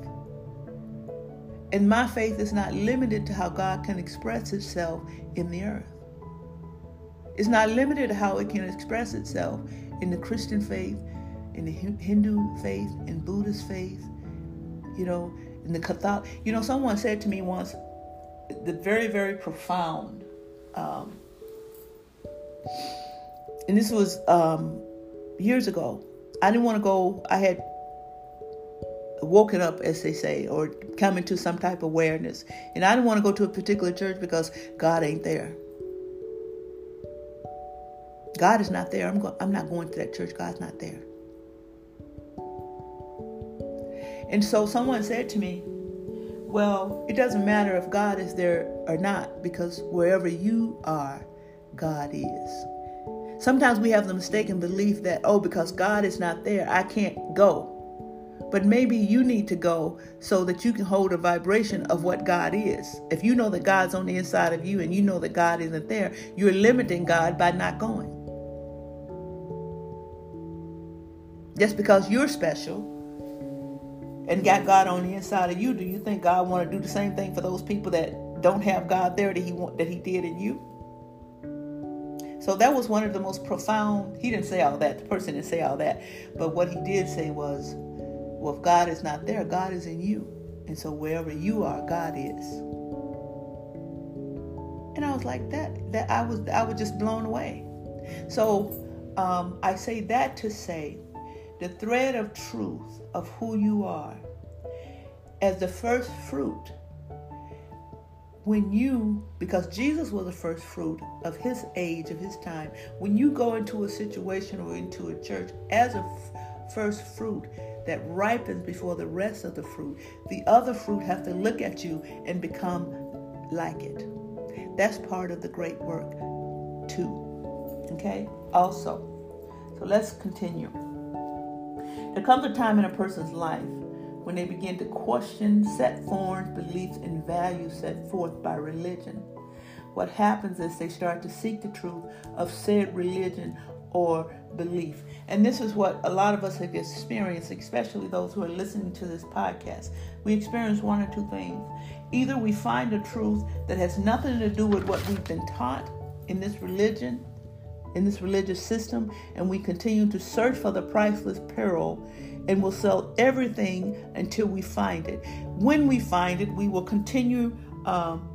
And 1.72 1.88
my 1.88 2.06
faith 2.08 2.40
is 2.40 2.52
not 2.52 2.74
limited 2.74 3.26
to 3.28 3.34
how 3.34 3.48
God 3.48 3.86
can 3.86 3.98
express 3.98 4.52
itself 4.52 5.02
in 5.36 5.50
the 5.50 5.64
earth. 5.64 5.86
It's 7.38 7.48
not 7.48 7.70
limited 7.70 8.10
to 8.10 8.16
how 8.16 8.40
it 8.40 8.50
can 8.50 8.68
express 8.68 9.14
itself 9.14 9.62
in 10.02 10.10
the 10.10 10.18
Christian 10.18 10.60
faith, 10.60 10.98
in 11.54 11.64
the 11.64 11.72
Hindu 11.72 12.58
faith, 12.62 12.90
in 13.08 13.22
Buddhist 13.24 13.66
faith, 13.66 14.04
you 14.98 15.06
know, 15.06 15.32
in 15.68 15.74
the 15.74 15.80
Catholic. 15.80 16.30
You 16.44 16.52
know, 16.52 16.62
someone 16.62 16.98
said 16.98 17.22
to 17.22 17.30
me 17.30 17.42
once, 17.42 17.76
the 18.66 18.74
very, 18.74 19.08
very 19.08 19.36
profound, 19.36 20.24
um, 20.76 21.18
and 23.68 23.78
this 23.78 23.92
was 23.92 24.20
um, 24.28 24.82
years 25.40 25.68
ago. 25.68 26.04
I 26.42 26.52
didn't 26.52 26.64
want 26.64 26.78
to 26.78 26.84
go, 26.84 27.24
I 27.30 27.38
had 27.38 27.62
woken 29.22 29.62
up, 29.62 29.82
as 29.82 30.04
they 30.04 30.14
say, 30.14 30.48
or 30.48 30.70
come 30.98 31.18
into 31.18 31.36
some 31.36 31.58
type 31.58 31.80
of 31.80 31.84
awareness. 31.84 32.46
And 32.76 32.86
I 32.86 32.94
didn't 32.96 33.06
want 33.06 33.18
to 33.18 33.24
go 33.24 33.32
to 33.32 33.44
a 33.44 33.50
particular 33.50 33.92
church 33.92 34.20
because 34.20 34.52
God 34.78 35.04
ain't 35.04 35.24
there. 35.24 35.56
God 38.38 38.62
is 38.62 38.70
not 38.70 38.92
there. 38.92 39.08
I'm, 39.10 39.20
go- 39.20 39.36
I'm 39.40 39.52
not 39.52 39.70
going 39.70 39.90
to 39.90 39.98
that 39.98 40.14
church. 40.14 40.32
God's 40.38 40.60
not 40.60 40.80
there. 40.80 41.02
And 44.30 44.44
so 44.44 44.66
someone 44.66 45.04
said 45.04 45.30
to 45.30 45.40
me, 45.40 45.64
Well, 45.66 47.06
it 47.10 47.16
doesn't 47.16 47.46
matter 47.46 47.76
if 47.78 47.90
God 47.90 48.20
is 48.20 48.36
there 48.36 48.66
or 48.88 48.98
not, 48.98 49.44
because 49.44 49.82
wherever 49.92 50.28
you 50.28 50.80
are, 50.84 51.26
God 51.76 52.12
is. 52.14 52.66
Sometimes 53.44 53.80
we 53.80 53.92
have 53.92 54.08
the 54.08 54.14
mistaken 54.14 54.60
belief 54.60 55.04
that, 55.04 55.22
oh, 55.24 55.40
because 55.40 55.72
God 55.72 56.06
is 56.06 56.20
not 56.20 56.44
there, 56.44 56.68
I 56.70 56.84
can't 56.84 57.18
go. 57.36 57.74
but 58.52 58.66
maybe 58.66 58.96
you 58.96 59.24
need 59.24 59.48
to 59.50 59.56
go 59.56 60.00
so 60.20 60.44
that 60.46 60.64
you 60.64 60.72
can 60.72 60.86
hold 60.86 61.12
a 61.14 61.18
vibration 61.18 61.86
of 61.88 62.04
what 62.04 62.26
God 62.26 62.54
is. 62.56 63.02
If 63.12 63.24
you 63.24 63.36
know 63.36 63.50
that 63.50 63.64
God's 63.64 63.94
on 63.94 64.06
the 64.06 64.16
inside 64.18 64.54
of 64.54 64.66
you 64.66 64.80
and 64.80 64.94
you 64.94 65.02
know 65.02 65.20
that 65.20 65.34
God 65.34 65.62
isn't 65.62 65.90
there, 65.90 66.14
you're 66.36 66.54
limiting 66.54 67.06
God 67.06 67.38
by 67.38 67.52
not 67.52 67.78
going. 67.78 68.14
Just 71.58 71.76
because 71.76 72.10
you're 72.10 72.28
special 72.28 72.97
and 74.28 74.44
got 74.44 74.66
God 74.66 74.88
on 74.88 75.08
the 75.08 75.14
inside 75.14 75.52
of 75.52 75.58
you, 75.58 75.74
do 75.74 75.84
you 75.84 76.00
think 76.00 76.24
God 76.24 76.48
want 76.50 76.70
to 76.70 76.78
do 76.78 76.82
the 76.82 76.90
same 76.90 77.16
thing 77.16 77.34
for 77.34 77.42
those 77.42 77.62
people 77.62 77.92
that 77.92 78.42
don't 78.42 78.62
have 78.62 78.88
God 78.88 79.16
there 79.16 79.34
that 79.34 79.42
he 79.42 79.52
want 79.52 79.78
that 79.78 79.88
he 79.88 80.00
did 80.00 80.26
in 80.26 80.38
you? 80.38 80.62
So 82.42 82.56
that 82.56 82.74
was 82.74 82.88
one 82.88 83.04
of 83.04 83.14
the 83.14 83.20
most 83.20 83.44
profound. 83.46 84.18
He 84.22 84.30
didn't 84.30 84.46
say 84.46 84.62
all 84.62 84.78
that. 84.78 85.00
The 85.00 85.06
person 85.06 85.34
didn't 85.34 85.48
say 85.48 85.62
all 85.62 85.78
that, 85.78 86.02
but 86.38 86.54
what 86.54 86.70
he 86.70 86.80
did 86.82 87.10
say 87.10 87.32
was, 87.32 87.74
well, 87.76 88.56
if 88.56 88.62
God 88.62 88.90
is 88.90 89.04
not 89.04 89.26
there, 89.26 89.44
God 89.44 89.74
is 89.74 89.86
in 89.86 90.00
you. 90.00 90.28
And 90.68 90.78
so 90.78 90.92
wherever 90.92 91.32
you 91.32 91.64
are, 91.64 91.86
God 91.88 92.14
is. 92.16 92.46
And 94.96 95.06
I 95.06 95.14
was 95.14 95.24
like 95.24 95.50
that. 95.52 95.92
That 95.92 96.10
I 96.10 96.22
was 96.24 96.48
I 96.50 96.64
was 96.64 96.76
just 96.78 96.98
blown 96.98 97.26
away. 97.26 97.66
So 98.30 99.14
um, 99.18 99.58
I 99.64 99.76
say 99.76 100.02
that 100.02 100.38
to 100.38 100.50
say 100.50 101.00
the 101.60 101.70
thread 101.70 102.16
of 102.16 102.34
truth 102.34 103.02
of 103.14 103.28
who 103.32 103.58
you 103.58 103.84
are 103.84 104.18
as 105.42 105.60
the 105.60 105.68
first 105.68 106.12
fruit 106.30 106.72
when 108.44 108.72
you 108.72 109.24
because 109.40 109.68
jesus 109.68 110.12
was 110.12 110.26
the 110.26 110.32
first 110.32 110.64
fruit 110.64 111.02
of 111.24 111.36
his 111.38 111.66
age 111.76 112.10
of 112.10 112.20
his 112.20 112.38
time 112.38 112.72
when 113.00 113.18
you 113.18 113.32
go 113.32 113.56
into 113.56 113.84
a 113.84 113.90
situation 113.90 114.60
or 114.60 114.76
into 114.76 115.10
a 115.10 115.24
church 115.24 115.52
as 115.70 115.96
a 115.96 116.00
f- 116.00 116.74
first 116.74 117.06
fruit 117.18 117.46
that 117.88 118.02
ripens 118.06 118.64
before 118.64 118.96
the 118.96 119.08
rest 119.08 119.46
of 119.46 119.56
the 119.56 119.64
fruit, 119.64 119.98
the 120.30 120.44
other 120.46 120.74
fruit 120.74 121.00
have 121.00 121.24
to 121.24 121.32
look 121.32 121.62
at 121.62 121.84
you 121.84 122.04
and 122.26 122.42
become 122.42 122.92
like 123.52 123.82
it. 123.82 124.06
That's 124.78 125.00
part 125.00 125.32
of 125.32 125.42
the 125.42 125.48
great 125.48 125.80
work, 125.82 126.12
too. 126.90 127.88
Okay? 127.94 128.28
Also, 128.54 128.98
so 129.80 129.86
let's 129.86 130.12
continue. 130.12 130.70
There 132.18 132.26
comes 132.26 132.46
a 132.46 132.52
time 132.52 132.80
in 132.80 132.86
a 132.86 132.90
person's 132.90 133.32
life 133.32 133.62
when 134.24 134.34
they 134.34 134.46
begin 134.46 134.80
to 134.80 134.86
question 134.86 135.64
set 135.64 136.04
forms, 136.06 136.50
beliefs, 136.50 136.98
and 136.98 137.24
values 137.28 137.74
set 137.74 138.10
forth 138.10 138.42
by 138.42 138.56
religion. 138.56 139.18
What 139.94 140.10
happens 140.10 140.60
is 140.60 140.80
they 140.80 140.90
start 140.90 141.22
to 141.22 141.30
seek 141.30 141.62
the 141.62 141.68
truth 141.68 142.06
of 142.36 142.52
said 142.52 142.96
religion 142.96 143.56
or 143.92 144.36
belief. 144.56 145.04
And 145.28 145.46
this 145.46 145.62
is 145.62 145.76
what 145.76 146.00
a 146.06 146.10
lot 146.10 146.34
of 146.34 146.44
us 146.44 146.58
have 146.58 146.74
experienced, 146.74 147.52
especially 147.52 148.08
those 148.08 148.34
who 148.34 148.42
are 148.42 148.50
listening 148.50 148.94
to 148.94 149.06
this 149.06 149.24
podcast. 149.26 149.92
We 150.24 150.34
experience 150.34 150.82
one 150.82 151.04
or 151.04 151.14
two 151.14 151.30
things. 151.30 151.64
Either 152.12 152.36
we 152.36 152.52
find 152.52 152.94
a 152.94 153.00
truth 153.12 153.44
that 153.68 153.78
has 153.78 154.00
nothing 154.00 154.40
to 154.40 154.50
do 154.50 154.66
with 154.66 154.86
what 154.86 155.08
we've 155.08 155.24
been 155.26 155.46
taught 155.46 155.88
in 156.30 156.40
this 156.40 156.60
religion, 156.64 157.24
in 157.98 158.06
this 158.06 158.22
religious 158.22 158.64
system, 158.64 159.12
and 159.36 159.50
we 159.50 159.60
continue 159.60 160.06
to 160.06 160.20
search 160.20 160.56
for 160.56 160.72
the 160.72 160.82
priceless 160.82 161.42
pearl 161.56 162.08
and 162.48 162.62
we'll 162.62 162.72
sell 162.72 163.14
everything 163.18 163.96
until 164.16 164.48
we 164.48 164.62
find 164.62 165.08
it. 165.08 165.20
When 165.46 165.88
we 165.88 166.00
find 166.00 166.42
it, 166.42 166.50
we 166.54 166.68
will 166.68 166.84
continue 166.84 167.58
um, 167.86 168.30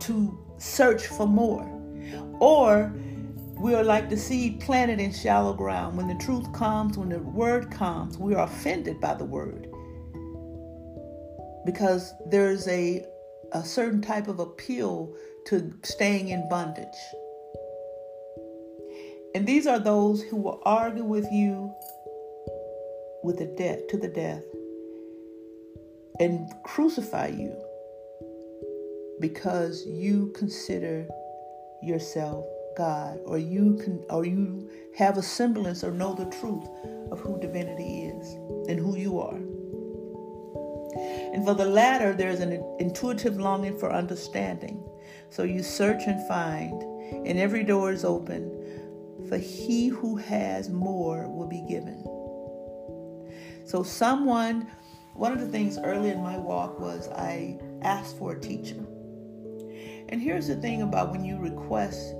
to 0.00 0.36
search 0.58 1.06
for 1.06 1.26
more. 1.26 1.64
Or 2.40 2.92
we 3.58 3.74
are 3.74 3.84
like 3.84 4.08
the 4.08 4.16
seed 4.16 4.60
planted 4.60 5.00
in 5.00 5.12
shallow 5.12 5.52
ground. 5.52 5.96
When 5.96 6.08
the 6.08 6.16
truth 6.16 6.52
comes, 6.52 6.98
when 6.98 7.10
the 7.10 7.20
word 7.20 7.70
comes, 7.70 8.18
we 8.18 8.34
are 8.34 8.44
offended 8.44 9.00
by 9.00 9.14
the 9.14 9.24
word. 9.24 9.68
Because 11.64 12.12
there's 12.30 12.66
a, 12.68 13.04
a 13.52 13.64
certain 13.64 14.00
type 14.00 14.26
of 14.26 14.40
appeal 14.40 15.14
to 15.46 15.72
staying 15.82 16.28
in 16.30 16.48
bondage. 16.48 16.86
And 19.34 19.46
these 19.46 19.66
are 19.66 19.78
those 19.78 20.22
who 20.22 20.36
will 20.36 20.60
argue 20.64 21.04
with 21.04 21.26
you 21.30 21.72
with 23.22 23.38
the 23.38 23.46
death 23.46 23.86
to 23.88 23.96
the 23.96 24.08
death 24.08 24.42
and 26.20 26.50
crucify 26.64 27.28
you 27.28 27.54
because 29.20 29.84
you 29.86 30.32
consider 30.34 31.06
yourself 31.82 32.44
God 32.76 33.18
or 33.26 33.38
you 33.38 33.76
can 33.82 34.04
or 34.08 34.24
you 34.24 34.70
have 34.96 35.18
a 35.18 35.22
semblance 35.22 35.82
or 35.82 35.90
know 35.90 36.14
the 36.14 36.26
truth 36.26 36.68
of 37.10 37.20
who 37.20 37.38
divinity 37.40 38.04
is 38.04 38.34
and 38.68 38.78
who 38.78 38.96
you 38.96 39.20
are. 39.20 39.40
And 41.34 41.44
for 41.44 41.54
the 41.54 41.66
latter, 41.66 42.14
there's 42.14 42.40
an 42.40 42.52
intuitive 42.78 43.38
longing 43.38 43.78
for 43.78 43.92
understanding. 43.92 44.82
So 45.30 45.42
you 45.42 45.62
search 45.62 46.04
and 46.06 46.26
find, 46.26 46.82
and 47.26 47.38
every 47.38 47.62
door 47.64 47.92
is 47.92 48.04
open. 48.04 48.57
For 49.28 49.38
he 49.38 49.88
who 49.88 50.16
has 50.16 50.70
more 50.70 51.28
will 51.28 51.48
be 51.48 51.62
given. 51.68 52.02
So, 53.64 53.82
someone, 53.82 54.68
one 55.14 55.32
of 55.32 55.40
the 55.40 55.48
things 55.48 55.78
early 55.78 56.10
in 56.10 56.22
my 56.22 56.38
walk 56.38 56.80
was 56.80 57.08
I 57.08 57.58
asked 57.82 58.16
for 58.16 58.32
a 58.32 58.40
teacher. 58.40 58.84
And 60.08 60.22
here's 60.22 60.46
the 60.46 60.56
thing 60.56 60.82
about 60.82 61.10
when 61.10 61.24
you 61.24 61.38
request 61.38 62.14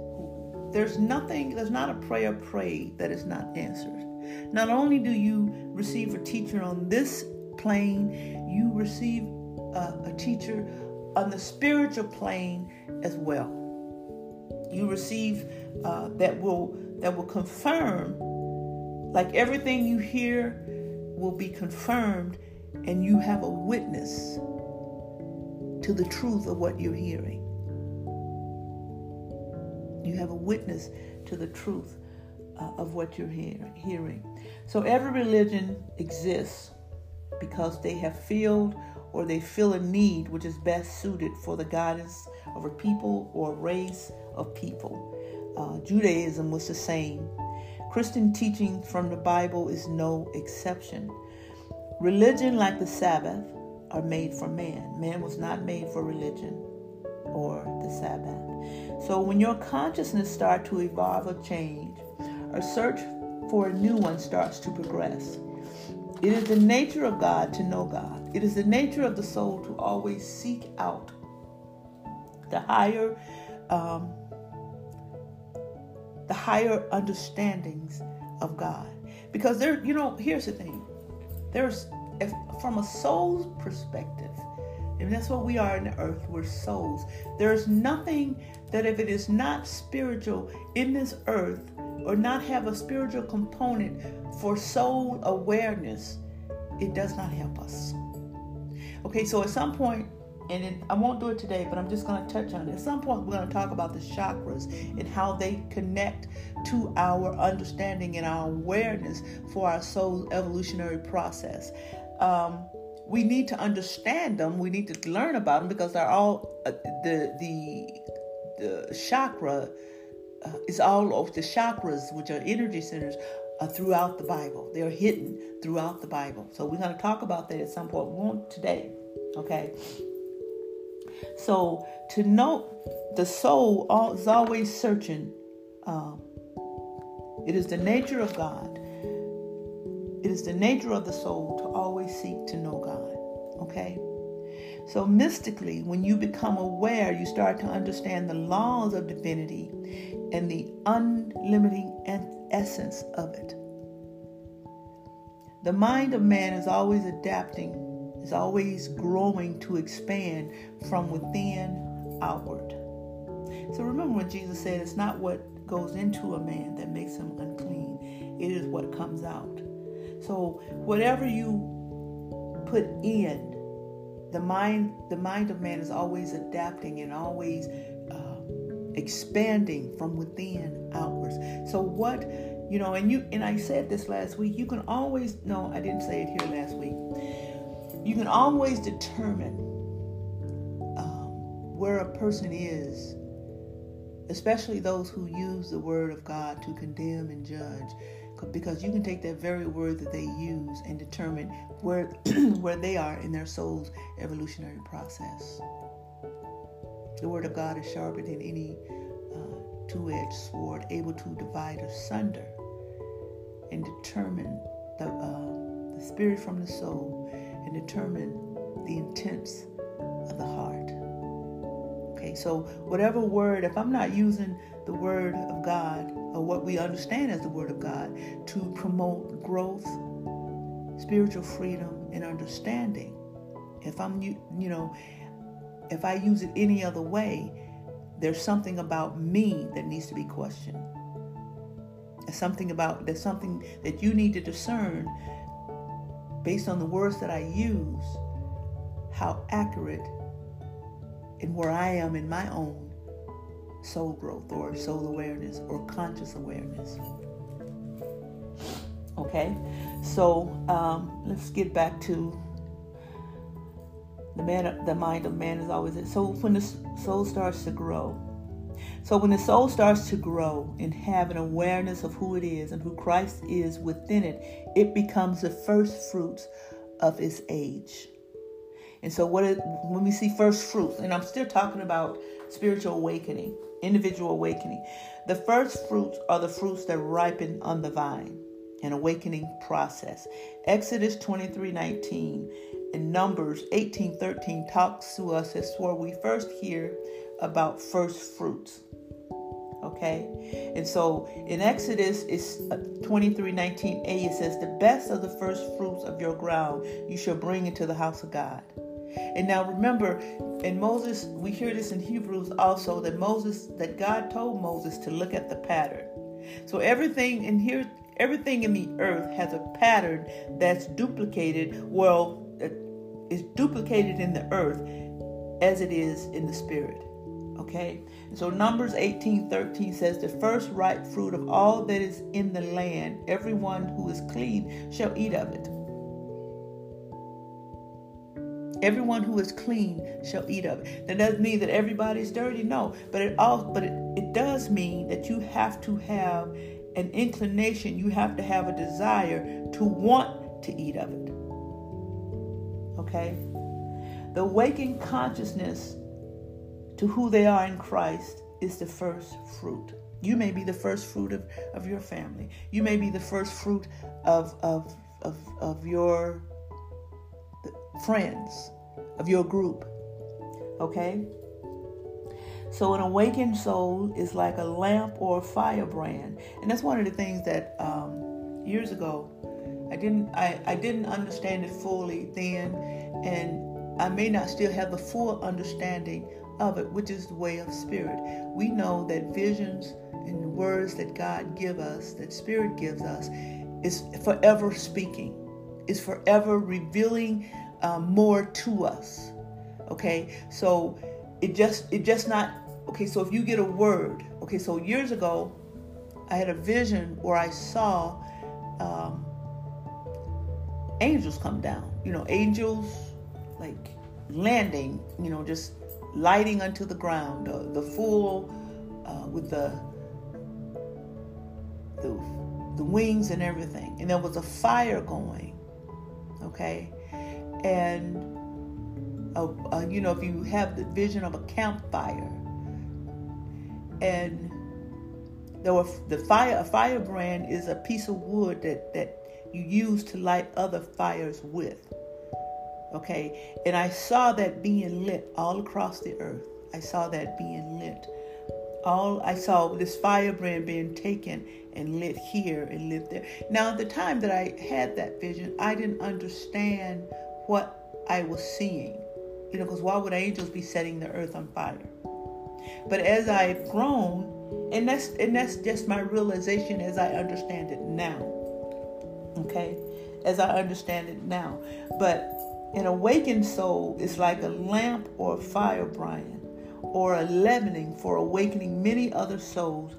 there's 0.73 0.99
nothing, 0.99 1.55
there's 1.55 1.71
not 1.71 1.89
a 1.89 1.95
prayer 1.95 2.35
prayed 2.35 2.99
that 2.99 3.11
is 3.11 3.25
not 3.25 3.57
answered. 3.57 4.05
Not 4.53 4.69
only 4.69 4.99
do 4.99 5.11
you 5.11 5.51
receive 5.73 6.15
a 6.15 6.19
teacher 6.19 6.63
on 6.63 6.89
this 6.91 7.25
plane, 7.57 8.47
you 8.49 8.71
receive 8.75 9.23
a, 9.75 9.99
a 10.05 10.15
teacher 10.19 10.69
on 11.17 11.31
the 11.31 11.39
spiritual 11.39 12.05
plane 12.05 12.71
as 13.03 13.17
well. 13.17 13.55
You 14.71 14.91
receive 14.91 15.47
uh, 15.85 16.11
that 16.17 16.39
will 16.39 16.77
that 17.01 17.17
will 17.17 17.25
confirm, 17.25 18.17
like 19.13 19.35
everything 19.35 19.87
you 19.87 19.99
hear 19.99 20.65
will 21.17 21.33
be 21.33 21.49
confirmed, 21.49 22.39
and 22.85 23.05
you 23.05 23.19
have 23.19 23.43
a 23.43 23.49
witness 23.49 24.37
to 25.83 25.93
the 25.95 26.05
truth 26.11 26.47
of 26.47 26.59
what 26.59 26.79
you're 26.79 26.95
hearing. 26.95 27.45
You 30.05 30.17
have 30.17 30.31
a 30.31 30.35
witness 30.35 30.91
to 31.27 31.37
the 31.37 31.47
truth 31.47 31.97
uh, 32.59 32.71
of 32.79 32.95
what 32.95 33.19
you're 33.19 33.29
hear- 33.29 33.73
hearing. 33.75 34.25
So 34.67 34.83
every 34.83 35.13
religion 35.13 35.83
exists 35.99 36.71
because 37.41 37.81
they 37.83 37.95
have 37.95 38.19
filled 38.19 38.75
or 39.13 39.25
they 39.25 39.41
feel 39.41 39.75
a 39.75 39.81
need 39.81 40.29
which 40.29 40.45
is 40.45 40.59
best 40.59 41.01
suited 41.01 41.33
for 41.45 41.57
the 41.57 41.65
guidance 41.65 42.29
of 42.55 42.65
a 42.65 42.71
people 42.71 43.31
or 43.35 43.53
a 43.53 43.57
race 43.57 44.13
of 44.35 44.55
people. 44.55 45.18
Uh, 45.59 45.79
Judaism 45.85 46.53
was 46.53 46.69
the 46.69 46.75
same. 46.75 47.29
Christian 47.91 48.33
teaching 48.33 48.81
from 48.81 49.11
the 49.11 49.17
Bible 49.17 49.69
is 49.69 49.89
no 49.89 50.31
exception. 50.35 51.11
Religion, 52.01 52.57
like 52.57 52.79
the 52.79 52.87
Sabbath, 52.87 53.45
are 53.91 54.03
made 54.03 54.33
for 54.33 54.47
man. 54.47 55.01
Man 55.01 55.21
was 55.21 55.37
not 55.37 55.63
made 55.63 55.89
for 55.89 56.05
religion 56.05 56.55
or 57.25 57.65
the 57.83 57.91
Sabbath. 57.91 59.07
So 59.07 59.21
when 59.21 59.41
your 59.41 59.57
consciousness 59.57 60.33
starts 60.33 60.69
to 60.71 60.81
evolve 60.81 61.27
or 61.27 61.43
change, 61.43 61.99
a 62.53 62.63
search 62.63 63.01
for 63.51 63.69
a 63.69 63.73
new 63.73 63.97
one 63.97 64.19
starts 64.19 64.61
to 64.61 64.71
progress. 64.71 65.39
It 66.23 66.33
is 66.33 66.45
the 66.45 66.57
nature 66.57 67.05
of 67.05 67.19
God 67.19 67.53
to 67.55 67.63
know 67.63 67.85
God. 67.85 68.31
It 68.35 68.45
is 68.45 68.55
the 68.55 68.65
nature 68.65 69.03
of 69.03 69.17
the 69.17 69.23
soul 69.23 69.65
to 69.65 69.77
always 69.77 70.27
seek 70.27 70.71
out 70.79 71.11
the 72.51 72.61
higher, 72.61 73.17
um, 73.71 74.13
the 76.29 76.35
higher 76.35 76.87
understandings 76.93 78.01
of 78.41 78.57
God. 78.57 78.87
Because 79.33 79.59
there, 79.59 79.85
you 79.85 79.95
know, 79.95 80.17
here's 80.17 80.47
the 80.47 80.53
thing: 80.53 80.87
there's, 81.53 81.87
if, 82.21 82.33
from 82.61 82.79
a 82.79 82.85
soul's 82.85 83.47
perspective, 83.63 84.31
and 85.01 85.13
that's 85.13 85.29
what 85.29 85.45
we 85.45 85.59
are 85.59 85.77
in 85.77 85.85
the 85.85 85.97
earth. 85.99 86.29
We're 86.29 86.45
souls. 86.45 87.05
There's 87.39 87.69
nothing 87.69 88.43
that 88.73 88.85
if 88.85 88.99
it 88.99 89.09
is 89.09 89.29
not 89.29 89.67
spiritual 89.67 90.51
in 90.75 90.93
this 90.93 91.15
earth 91.27 91.71
or 92.05 92.17
not 92.17 92.43
have 92.45 92.67
a 92.67 92.75
spiritual 92.75 93.23
component 93.23 94.03
for 94.41 94.57
soul 94.57 95.21
awareness, 95.23 96.19
it 96.81 96.95
does 96.95 97.17
not 97.17 97.33
help 97.33 97.59
us. 97.59 97.95
Okay, 99.05 99.25
so 99.25 99.43
at 99.43 99.51
some 99.51 99.73
point, 99.77 100.09
and 100.51 100.65
it, 100.65 100.75
I 100.89 100.95
won't 100.95 101.21
do 101.21 101.29
it 101.29 101.39
today, 101.39 101.67
but 101.69 101.79
I'm 101.79 101.89
just 101.89 102.07
going 102.07 102.27
to 102.27 102.33
touch 102.33 102.55
on 102.55 102.69
it. 102.69 102.73
At 102.73 102.81
some 102.81 103.01
point, 103.01 103.23
we're 103.23 103.37
going 103.37 103.49
to 103.49 103.53
talk 103.53 103.71
about 103.71 103.93
the 103.93 104.01
chakras 104.01 104.71
and 104.99 105.07
how 105.07 105.33
they 105.33 105.63
connect 105.71 106.29
to 106.67 106.93
our 106.97 107.35
understanding 107.37 108.17
and 108.17 108.27
our 108.27 108.49
awareness 108.49 109.23
for 109.53 109.69
our 109.69 109.83
soul 109.83 110.29
evolutionary 110.33 110.99
process. 110.99 111.73
Um, 112.21 112.67
we 113.07 113.25
need 113.25 113.49
to 113.49 113.59
understand 113.59 114.39
them. 114.39 114.59
We 114.59 114.71
need 114.71 114.89
to 114.89 115.11
learn 115.11 115.37
about 115.37 115.61
them 115.61 115.69
because 115.69 115.93
they're 115.93 116.09
all 116.09 116.51
uh, 116.67 116.73
the 117.05 117.35
the 117.41 117.87
the 118.59 118.95
chakra 119.09 119.69
uh, 120.45 120.53
is 120.69 120.79
all 120.81 121.19
of 121.19 121.33
the 121.35 121.41
chakras, 121.41 122.13
which 122.13 122.31
are 122.31 122.43
energy 122.45 122.81
centers, 122.81 123.17
throughout 123.67 124.19
the 124.19 124.25
Bible. 124.25 124.71
They're 124.73 124.91
hidden 124.91 125.59
throughout 125.63 126.01
the 126.01 126.07
Bible. 126.07 126.49
So 126.53 126.65
we're 126.65 126.79
going 126.79 126.95
to 126.95 127.03
talk 127.03 127.23
about 127.23 127.49
that 127.49 127.61
at 127.61 127.69
some 127.69 127.89
point. 127.89 128.09
We 128.09 128.15
won't 128.15 128.51
today, 128.51 128.93
okay? 129.37 129.73
So 131.37 131.87
to 132.11 132.23
know 132.23 132.75
the 133.17 133.27
soul 133.27 133.87
is 134.15 134.27
always 134.27 134.75
searching. 134.75 135.33
Um, 135.87 136.23
it 137.47 137.55
is 137.55 137.67
the 137.67 137.77
nature 137.77 138.21
of 138.21 138.35
God. 138.37 138.79
It 140.25 140.31
is 140.31 140.43
the 140.43 140.53
nature 140.53 140.93
of 140.93 141.05
the 141.05 141.13
soul 141.13 141.59
to 141.59 141.65
always 141.65 142.15
seek 142.15 142.47
to 142.49 142.57
know 142.57 142.79
God. 142.79 143.63
Okay? 143.63 143.99
So, 144.89 145.07
mystically, 145.07 145.83
when 145.83 146.03
you 146.03 146.17
become 146.17 146.57
aware, 146.57 147.13
you 147.13 147.27
start 147.27 147.61
to 147.61 147.67
understand 147.67 148.29
the 148.29 148.35
laws 148.35 148.95
of 148.95 149.07
divinity 149.07 149.71
and 150.33 150.51
the 150.51 150.73
unlimiting 150.87 151.93
essence 152.51 153.05
of 153.15 153.35
it. 153.35 153.55
The 155.65 155.73
mind 155.73 156.15
of 156.15 156.23
man 156.23 156.55
is 156.55 156.67
always 156.67 157.05
adapting, 157.05 157.73
is 158.23 158.33
always 158.33 158.89
growing 158.89 159.59
to 159.61 159.77
expand 159.77 160.53
from 160.89 161.11
within 161.11 162.19
outward. 162.23 162.71
So 163.75 163.83
remember 163.83 164.15
when 164.15 164.31
Jesus 164.31 164.63
said, 164.63 164.81
It's 164.81 164.97
not 164.97 165.19
what 165.19 165.67
goes 165.67 165.95
into 165.95 166.35
a 166.35 166.41
man 166.41 166.75
that 166.77 166.89
makes 166.91 167.17
him 167.17 167.39
unclean, 167.39 168.39
it 168.41 168.51
is 168.51 168.67
what 168.67 168.97
comes 168.97 169.25
out. 169.25 169.61
So 170.21 170.61
whatever 170.73 171.27
you 171.27 172.65
put 172.67 172.85
in, 173.03 173.55
the 174.33 174.41
mind, 174.41 174.93
the 175.11 175.17
mind 175.17 175.51
of 175.51 175.61
man 175.61 175.81
is 175.81 175.91
always 175.91 176.33
adapting 176.33 177.01
and 177.01 177.13
always 177.13 177.67
uh, 178.11 178.41
expanding 178.95 179.97
from 179.97 180.17
within 180.17 180.91
outwards. 180.95 181.37
So 181.71 181.81
what 181.81 182.23
you 182.71 182.79
know, 182.79 182.95
and 182.95 183.11
you 183.11 183.27
and 183.33 183.43
I 183.43 183.57
said 183.57 183.89
this 183.89 184.09
last 184.09 184.39
week. 184.39 184.57
You 184.57 184.67
can 184.67 184.81
always 184.87 185.37
no, 185.45 185.71
I 185.73 185.81
didn't 185.81 186.03
say 186.03 186.23
it 186.23 186.29
here 186.29 186.61
last 186.61 186.77
week. 186.77 186.93
You 188.09 188.15
can 188.15 188.27
always 188.27 188.81
determine 188.81 189.59
um, 190.97 191.77
where 191.77 191.99
a 191.99 192.17
person 192.17 192.51
is, 192.55 193.15
especially 194.31 194.81
those 194.81 195.11
who 195.11 195.27
use 195.27 195.71
the 195.71 195.79
word 195.79 196.11
of 196.11 196.25
God 196.25 196.63
to 196.63 196.73
condemn 196.73 197.29
and 197.29 197.45
judge 197.45 197.91
because 198.51 198.83
you 198.83 198.91
can 198.91 199.03
take 199.03 199.21
that 199.21 199.39
very 199.39 199.67
word 199.67 199.99
that 199.99 200.11
they 200.11 200.23
use 200.23 200.81
and 200.87 200.99
determine 200.99 201.49
where 201.83 202.07
where 202.63 202.77
they 202.77 202.97
are 202.97 203.21
in 203.21 203.31
their 203.31 203.45
soul's 203.45 203.91
evolutionary 204.19 204.81
process. 204.87 205.61
The 207.21 207.29
word 207.29 207.45
of 207.45 207.53
God 207.53 207.77
is 207.77 207.93
sharper 207.93 208.23
than 208.23 208.41
any 208.41 208.79
uh, 209.35 209.87
two-edged 209.87 210.33
sword, 210.33 210.87
able 210.89 211.13
to 211.13 211.29
divide 211.35 211.81
asunder 211.81 212.47
and 213.71 213.85
determine 213.85 214.59
the 214.99 215.09
uh, 215.09 215.99
the 215.99 216.03
spirit 216.03 216.41
from 216.41 216.59
the 216.59 216.67
soul 216.67 217.31
and 217.69 217.87
determine 217.87 218.33
the 218.85 218.97
intents 218.97 219.67
of 220.01 220.37
the 220.39 220.47
heart. 220.47 220.91
Okay, 222.13 222.35
so 222.35 222.61
whatever 222.87 223.21
word, 223.21 223.65
if 223.65 223.77
I'm 223.77 223.93
not 223.93 224.15
using 224.15 224.59
the 224.87 224.95
word 224.95 225.35
of 225.35 225.65
God 225.65 226.11
or 226.33 226.45
what 226.45 226.65
we 226.65 226.79
understand 226.79 227.33
as 227.33 227.41
the 227.41 227.49
Word 227.49 227.71
of 227.71 227.81
God 227.81 228.17
to 228.49 228.73
promote 228.75 229.43
growth, 229.43 229.85
spiritual 231.01 231.43
freedom, 231.43 232.09
and 232.13 232.25
understanding. 232.25 233.17
If 233.83 234.01
I'm, 234.01 234.23
you 234.23 234.69
know, 234.69 234.95
if 235.91 236.05
I 236.05 236.15
use 236.15 236.43
it 236.43 236.51
any 236.55 236.85
other 236.85 237.01
way, 237.01 237.51
there's 238.21 238.41
something 238.41 238.79
about 238.79 239.21
me 239.21 239.67
that 239.75 239.87
needs 239.87 240.07
to 240.07 240.15
be 240.15 240.25
questioned. 240.25 240.83
There's 242.27 242.39
something 242.39 242.71
about, 242.71 243.07
there's 243.07 243.23
something 243.23 243.65
that 243.83 244.03
you 244.03 244.13
need 244.13 244.35
to 244.35 244.41
discern 244.41 245.09
based 246.49 246.67
on 246.67 246.79
the 246.79 246.87
words 246.87 247.21
that 247.21 247.29
I 247.29 247.41
use, 247.41 248.03
how 249.13 249.45
accurate 249.51 250.01
and 251.43 251.55
where 251.55 251.71
I 251.71 251.91
am 251.91 252.17
in 252.17 252.27
my 252.27 252.49
own 252.49 252.91
soul 253.83 254.15
growth 254.15 254.51
or 254.51 254.75
soul 254.75 255.09
awareness 255.09 255.61
or 255.69 255.85
conscious 255.85 256.37
awareness. 256.37 256.97
Okay, 259.19 259.55
so 260.03 260.49
um, 260.71 261.23
let's 261.27 261.51
get 261.51 261.75
back 261.75 262.01
to 262.09 262.33
the 264.35 264.43
man. 264.43 264.87
The 264.87 264.95
mind 264.95 265.27
of 265.27 265.37
man 265.37 265.59
is 265.59 265.69
always 265.69 265.97
it. 265.97 266.07
So 266.07 266.29
when 266.29 266.55
the 266.55 266.63
soul 266.63 267.27
starts 267.27 267.65
to 267.65 267.71
grow, 267.73 268.19
so 269.03 269.17
when 269.17 269.31
the 269.31 269.39
soul 269.39 269.69
starts 269.69 270.09
to 270.11 270.17
grow 270.17 270.75
and 270.79 270.93
have 270.93 271.31
an 271.31 271.37
awareness 271.37 272.05
of 272.05 272.15
who 272.15 272.37
it 272.37 272.45
is 272.45 272.73
and 272.73 272.83
who 272.83 272.95
Christ 272.95 273.43
is 273.49 273.79
within 273.79 274.25
it, 274.25 274.43
it 274.77 274.95
becomes 274.95 275.41
the 275.41 275.51
first 275.51 276.11
fruits 276.11 276.47
of 277.01 277.21
its 277.21 277.41
age. 277.49 278.09
And 279.03 279.13
so, 279.13 279.27
what 279.27 279.45
it, 279.45 279.59
when 279.85 280.05
we 280.05 280.11
see 280.11 280.35
first 280.37 280.73
fruits, 280.73 280.99
and 280.99 281.15
I'm 281.15 281.23
still 281.23 281.47
talking 281.47 281.83
about 281.83 282.19
spiritual 282.49 282.95
awakening, 282.95 283.57
individual 283.83 284.31
awakening. 284.31 284.85
The 285.29 285.37
first 285.37 285.89
fruits 285.89 286.19
are 286.29 286.41
the 286.41 286.49
fruits 286.49 286.85
that 286.87 286.99
ripen 286.99 287.61
on 287.63 287.83
the 287.83 287.91
vine, 287.91 288.37
an 288.83 288.93
awakening 288.93 289.49
process. 289.67 290.27
Exodus 290.65 291.17
23 291.17 291.71
19 291.71 292.51
and 292.95 293.13
Numbers 293.13 293.63
18 293.73 294.17
13 294.19 294.69
talks 294.73 295.15
to 295.17 295.33
us 295.33 295.55
as 295.55 295.75
where 295.79 295.95
we 295.95 296.15
first 296.23 296.51
hear 296.61 296.97
about 297.41 297.81
first 297.81 298.37
fruits. 298.37 298.81
Okay, 299.89 300.73
and 300.77 300.87
so 300.87 301.29
in 301.47 301.61
Exodus 301.61 302.25
it's 302.25 302.61
uh, 302.71 302.77
23 303.03 303.53
19a, 303.53 304.03
it 304.05 304.35
says, 304.35 304.59
The 304.59 304.77
best 304.81 305.11
of 305.11 305.23
the 305.23 305.31
first 305.39 305.63
fruits 305.77 306.05
of 306.05 306.21
your 306.21 306.35
ground 306.35 306.85
you 307.09 307.17
shall 307.17 307.37
bring 307.37 307.67
into 307.67 307.87
the 307.87 307.95
house 307.95 308.23
of 308.23 308.31
God. 308.31 308.63
And 309.17 309.49
now 309.49 309.65
remember, 309.65 310.19
in 310.63 310.79
Moses, 310.79 311.25
we 311.25 311.51
hear 311.51 311.73
this 311.73 311.93
in 311.93 312.01
Hebrews 312.01 312.51
also 312.59 313.01
that 313.01 313.19
Moses, 313.19 313.69
that 313.79 313.99
God 313.99 314.31
told 314.31 314.61
Moses 314.61 314.99
to 314.99 315.11
look 315.11 315.33
at 315.33 315.49
the 315.49 315.57
pattern. 315.57 316.07
So 316.67 316.79
everything 316.79 317.45
in 317.45 317.59
here, 317.59 317.91
everything 318.19 318.65
in 318.65 318.75
the 318.75 318.89
earth 318.99 319.33
has 319.35 319.55
a 319.55 319.67
pattern 319.79 320.27
that's 320.59 320.87
duplicated. 320.87 321.83
Well, 321.91 322.45
is 323.31 323.43
duplicated 323.55 324.21
in 324.21 324.33
the 324.33 324.47
earth 324.53 324.81
as 325.63 325.81
it 325.81 325.93
is 325.93 326.27
in 326.27 326.47
the 326.47 326.53
spirit. 326.53 327.03
Okay? 327.59 328.01
So 328.35 328.51
Numbers 328.51 328.95
18 328.95 329.49
13 329.49 329.93
says, 329.93 330.19
The 330.19 330.29
first 330.29 330.71
ripe 330.71 331.07
fruit 331.07 331.35
of 331.35 331.49
all 331.49 331.85
that 331.87 332.01
is 332.01 332.23
in 332.33 332.53
the 332.53 332.61
land, 332.61 333.19
everyone 333.29 333.89
who 333.89 334.09
is 334.11 334.21
clean 334.31 334.93
shall 334.93 335.13
eat 335.17 335.35
of 335.35 335.53
it. 335.53 335.69
Everyone 338.81 339.25
who 339.25 339.39
is 339.41 339.51
clean 339.51 340.07
shall 340.25 340.49
eat 340.49 340.65
of 340.65 340.81
it. 340.81 341.09
That 341.09 341.19
doesn't 341.19 341.41
mean 341.41 341.59
that 341.61 341.71
everybody's 341.71 342.31
dirty, 342.31 342.63
no. 342.63 342.95
But 343.11 343.23
it 343.23 343.39
all 343.39 343.65
but 343.65 343.83
it, 343.83 343.93
it 344.17 344.33
does 344.33 344.71
mean 344.71 345.09
that 345.09 345.29
you 345.29 345.41
have 345.41 345.81
to 345.83 345.97
have 345.97 346.49
an 346.97 347.11
inclination, 347.11 347.99
you 347.99 348.09
have 348.09 348.37
to 348.37 348.43
have 348.43 348.69
a 348.69 348.77
desire 348.77 349.67
to 349.73 349.85
want 349.85 350.63
to 350.65 350.73
eat 350.81 350.97
of 350.97 351.11
it. 351.13 351.31
Okay? 352.99 353.37
The 354.35 354.45
waking 354.45 354.99
consciousness 354.99 355.97
to 356.99 357.07
who 357.07 357.31
they 357.31 357.47
are 357.47 357.65
in 357.65 357.79
Christ 357.79 358.43
is 358.61 358.79
the 358.79 358.87
first 358.87 359.35
fruit. 359.61 359.95
You 360.21 360.37
may 360.37 360.51
be 360.51 360.65
the 360.65 360.73
first 360.73 361.07
fruit 361.07 361.33
of, 361.33 361.49
of 361.75 361.87
your 361.87 362.01
family. 362.01 362.51
You 362.71 362.83
may 362.83 362.97
be 362.97 363.09
the 363.11 363.21
first 363.21 363.53
fruit 363.53 363.87
of, 364.25 364.55
of, 364.63 364.95
of, 365.23 365.39
of 365.61 365.87
your 365.87 366.43
friends 368.05 368.71
of 369.19 369.29
your 369.29 369.45
group. 369.45 369.85
Okay? 370.81 371.27
So, 372.71 372.95
an 372.95 373.01
awakened 373.01 373.57
soul 373.57 374.13
is 374.17 374.35
like 374.35 374.59
a 374.59 374.65
lamp 374.65 375.15
or 375.19 375.39
a 375.39 375.43
firebrand. 375.43 376.39
And 376.61 376.71
that's 376.71 376.83
one 376.83 376.99
of 376.99 377.05
the 377.05 377.11
things 377.11 377.45
that 377.47 377.75
um, 377.79 378.29
years 378.69 378.93
ago 378.93 379.31
I 379.91 379.97
didn't 379.97 380.29
I, 380.35 380.61
I 380.67 380.75
didn't 380.75 381.07
understand 381.07 381.65
it 381.65 381.71
fully 381.71 382.29
then 382.35 382.75
and 383.25 384.01
I 384.01 384.09
may 384.09 384.29
not 384.29 384.49
still 384.49 384.71
have 384.73 384.91
the 384.91 384.99
full 384.99 385.41
understanding 385.43 386.29
of 386.61 386.79
it, 386.79 386.91
which 386.91 387.11
is 387.11 387.27
the 387.27 387.35
way 387.35 387.59
of 387.59 387.73
spirit. 387.73 388.19
We 388.55 388.69
know 388.69 389.07
that 389.09 389.35
visions 389.35 389.95
and 390.13 390.49
words 390.59 390.95
that 390.97 391.15
God 391.15 391.57
give 391.57 391.79
us, 391.79 392.15
that 392.15 392.33
spirit 392.33 392.77
gives 392.77 393.03
us, 393.03 393.29
is 393.85 394.03
forever 394.25 394.75
speaking, 394.75 395.35
is 395.87 396.01
forever 396.01 396.59
revealing 396.59 397.49
um, 397.83 398.11
more 398.11 398.45
to 398.45 398.85
us. 398.85 399.31
Okay, 399.91 400.45
so 400.51 400.99
it 401.41 401.55
just 401.55 401.91
it 401.93 402.05
just 402.05 402.29
not 402.29 402.51
okay. 402.89 403.07
So 403.07 403.21
if 403.21 403.33
you 403.33 403.43
get 403.43 403.59
a 403.59 403.65
word, 403.65 404.25
okay. 404.43 404.59
So 404.59 404.79
years 404.79 405.13
ago, 405.13 405.53
I 406.29 406.37
had 406.37 406.51
a 406.51 406.55
vision 406.55 407.17
where 407.23 407.37
I 407.37 407.51
saw 407.51 408.21
um, 408.81 409.25
angels 411.01 411.39
come 411.39 411.61
down. 411.61 411.91
You 412.05 412.13
know, 412.13 412.27
angels 412.29 412.93
like 413.59 413.89
landing. 414.29 415.01
You 415.23 415.31
know, 415.31 415.45
just 415.45 415.73
lighting 416.19 416.61
unto 416.61 416.85
the 416.85 416.95
ground. 416.95 417.49
Uh, 417.49 417.63
the 417.73 417.83
full 417.83 418.53
uh, 419.07 419.27
with 419.29 419.51
the 419.51 419.73
the 422.03 422.11
the 422.77 422.85
wings 422.85 423.31
and 423.31 423.43
everything. 423.43 423.97
And 424.01 424.11
there 424.11 424.19
was 424.19 424.37
a 424.37 424.43
fire 424.43 425.01
going. 425.01 425.59
Okay? 426.43 426.91
And 427.65 428.39
uh, 429.37 429.49
uh, 429.73 429.87
you 429.89 430.01
know, 430.01 430.13
if 430.13 430.23
you 430.23 430.43
have 430.45 430.77
the 430.77 430.85
vision 430.85 431.25
of 431.25 431.35
a 431.35 431.41
campfire, 431.45 432.33
and 434.01 434.51
there 435.63 435.75
were 435.75 435.87
the 436.09 436.19
fire 436.19 436.57
a 436.59 436.65
firebrand 436.65 437.51
is 437.51 437.69
a 437.69 437.77
piece 437.77 438.09
of 438.09 438.17
wood 438.17 438.63
that 438.63 438.95
that 438.95 439.49
you 439.53 439.63
use 439.63 440.05
to 440.05 440.19
light 440.19 440.51
other 440.57 440.81
fires 440.81 441.41
with. 441.43 441.93
Okay, 442.95 443.55
and 443.67 443.77
I 443.77 443.91
saw 443.91 444.33
that 444.33 444.63
being 444.63 445.05
lit 445.05 445.31
all 445.37 445.61
across 445.61 446.01
the 446.01 446.15
earth. 446.21 446.47
I 446.73 446.81
saw 446.81 447.09
that 447.09 447.37
being 447.37 447.79
lit. 447.79 448.07
All 448.85 449.21
I 449.23 449.35
saw 449.35 449.69
this 449.69 449.97
firebrand 449.97 450.67
being 450.67 450.95
taken 450.95 451.47
and 451.75 452.01
lit 452.01 452.17
here 452.17 452.65
and 452.71 452.89
lit 452.89 453.11
there. 453.11 453.27
Now, 453.51 453.71
at 453.71 453.79
the 453.79 453.85
time 453.85 454.21
that 454.21 454.31
I 454.31 454.55
had 454.59 454.97
that 454.97 455.21
vision, 455.21 455.55
I 455.59 455.75
didn't 455.75 456.01
understand 456.01 457.03
what 457.47 457.95
I 458.09 458.23
was 458.23 458.43
seeing. 458.43 458.99
You 459.53 459.59
know, 459.59 459.65
because 459.65 459.83
why 459.83 459.97
would 459.97 460.13
angels 460.13 460.51
be 460.51 460.63
setting 460.63 461.01
the 461.01 461.09
earth 461.09 461.35
on 461.35 461.49
fire? 461.49 461.79
But 462.89 463.01
as 463.01 463.29
I've 463.29 463.69
grown, 463.71 464.71
and 464.73 464.89
that's 464.89 465.09
and 465.21 465.35
that's 465.35 465.57
just 465.57 465.89
my 465.89 466.01
realization 466.01 466.81
as 466.81 466.99
I 466.99 467.13
understand 467.13 467.71
it 467.71 467.81
now. 467.81 468.19
Okay? 469.39 469.77
As 470.25 470.39
I 470.39 470.59
understand 470.59 471.09
it 471.09 471.23
now. 471.23 471.59
But 471.99 472.39
an 472.75 472.87
awakened 472.87 473.47
soul 473.47 473.97
is 473.99 474.19
like 474.19 474.43
a 474.43 474.49
lamp 474.49 475.09
or 475.17 475.39
a 475.39 475.41
firebrand 475.41 476.41
or 476.83 477.15
a 477.15 477.25
leavening 477.25 477.97
for 477.97 478.17
awakening 478.17 478.83
many 478.83 479.13
other 479.13 479.39
souls 479.39 479.95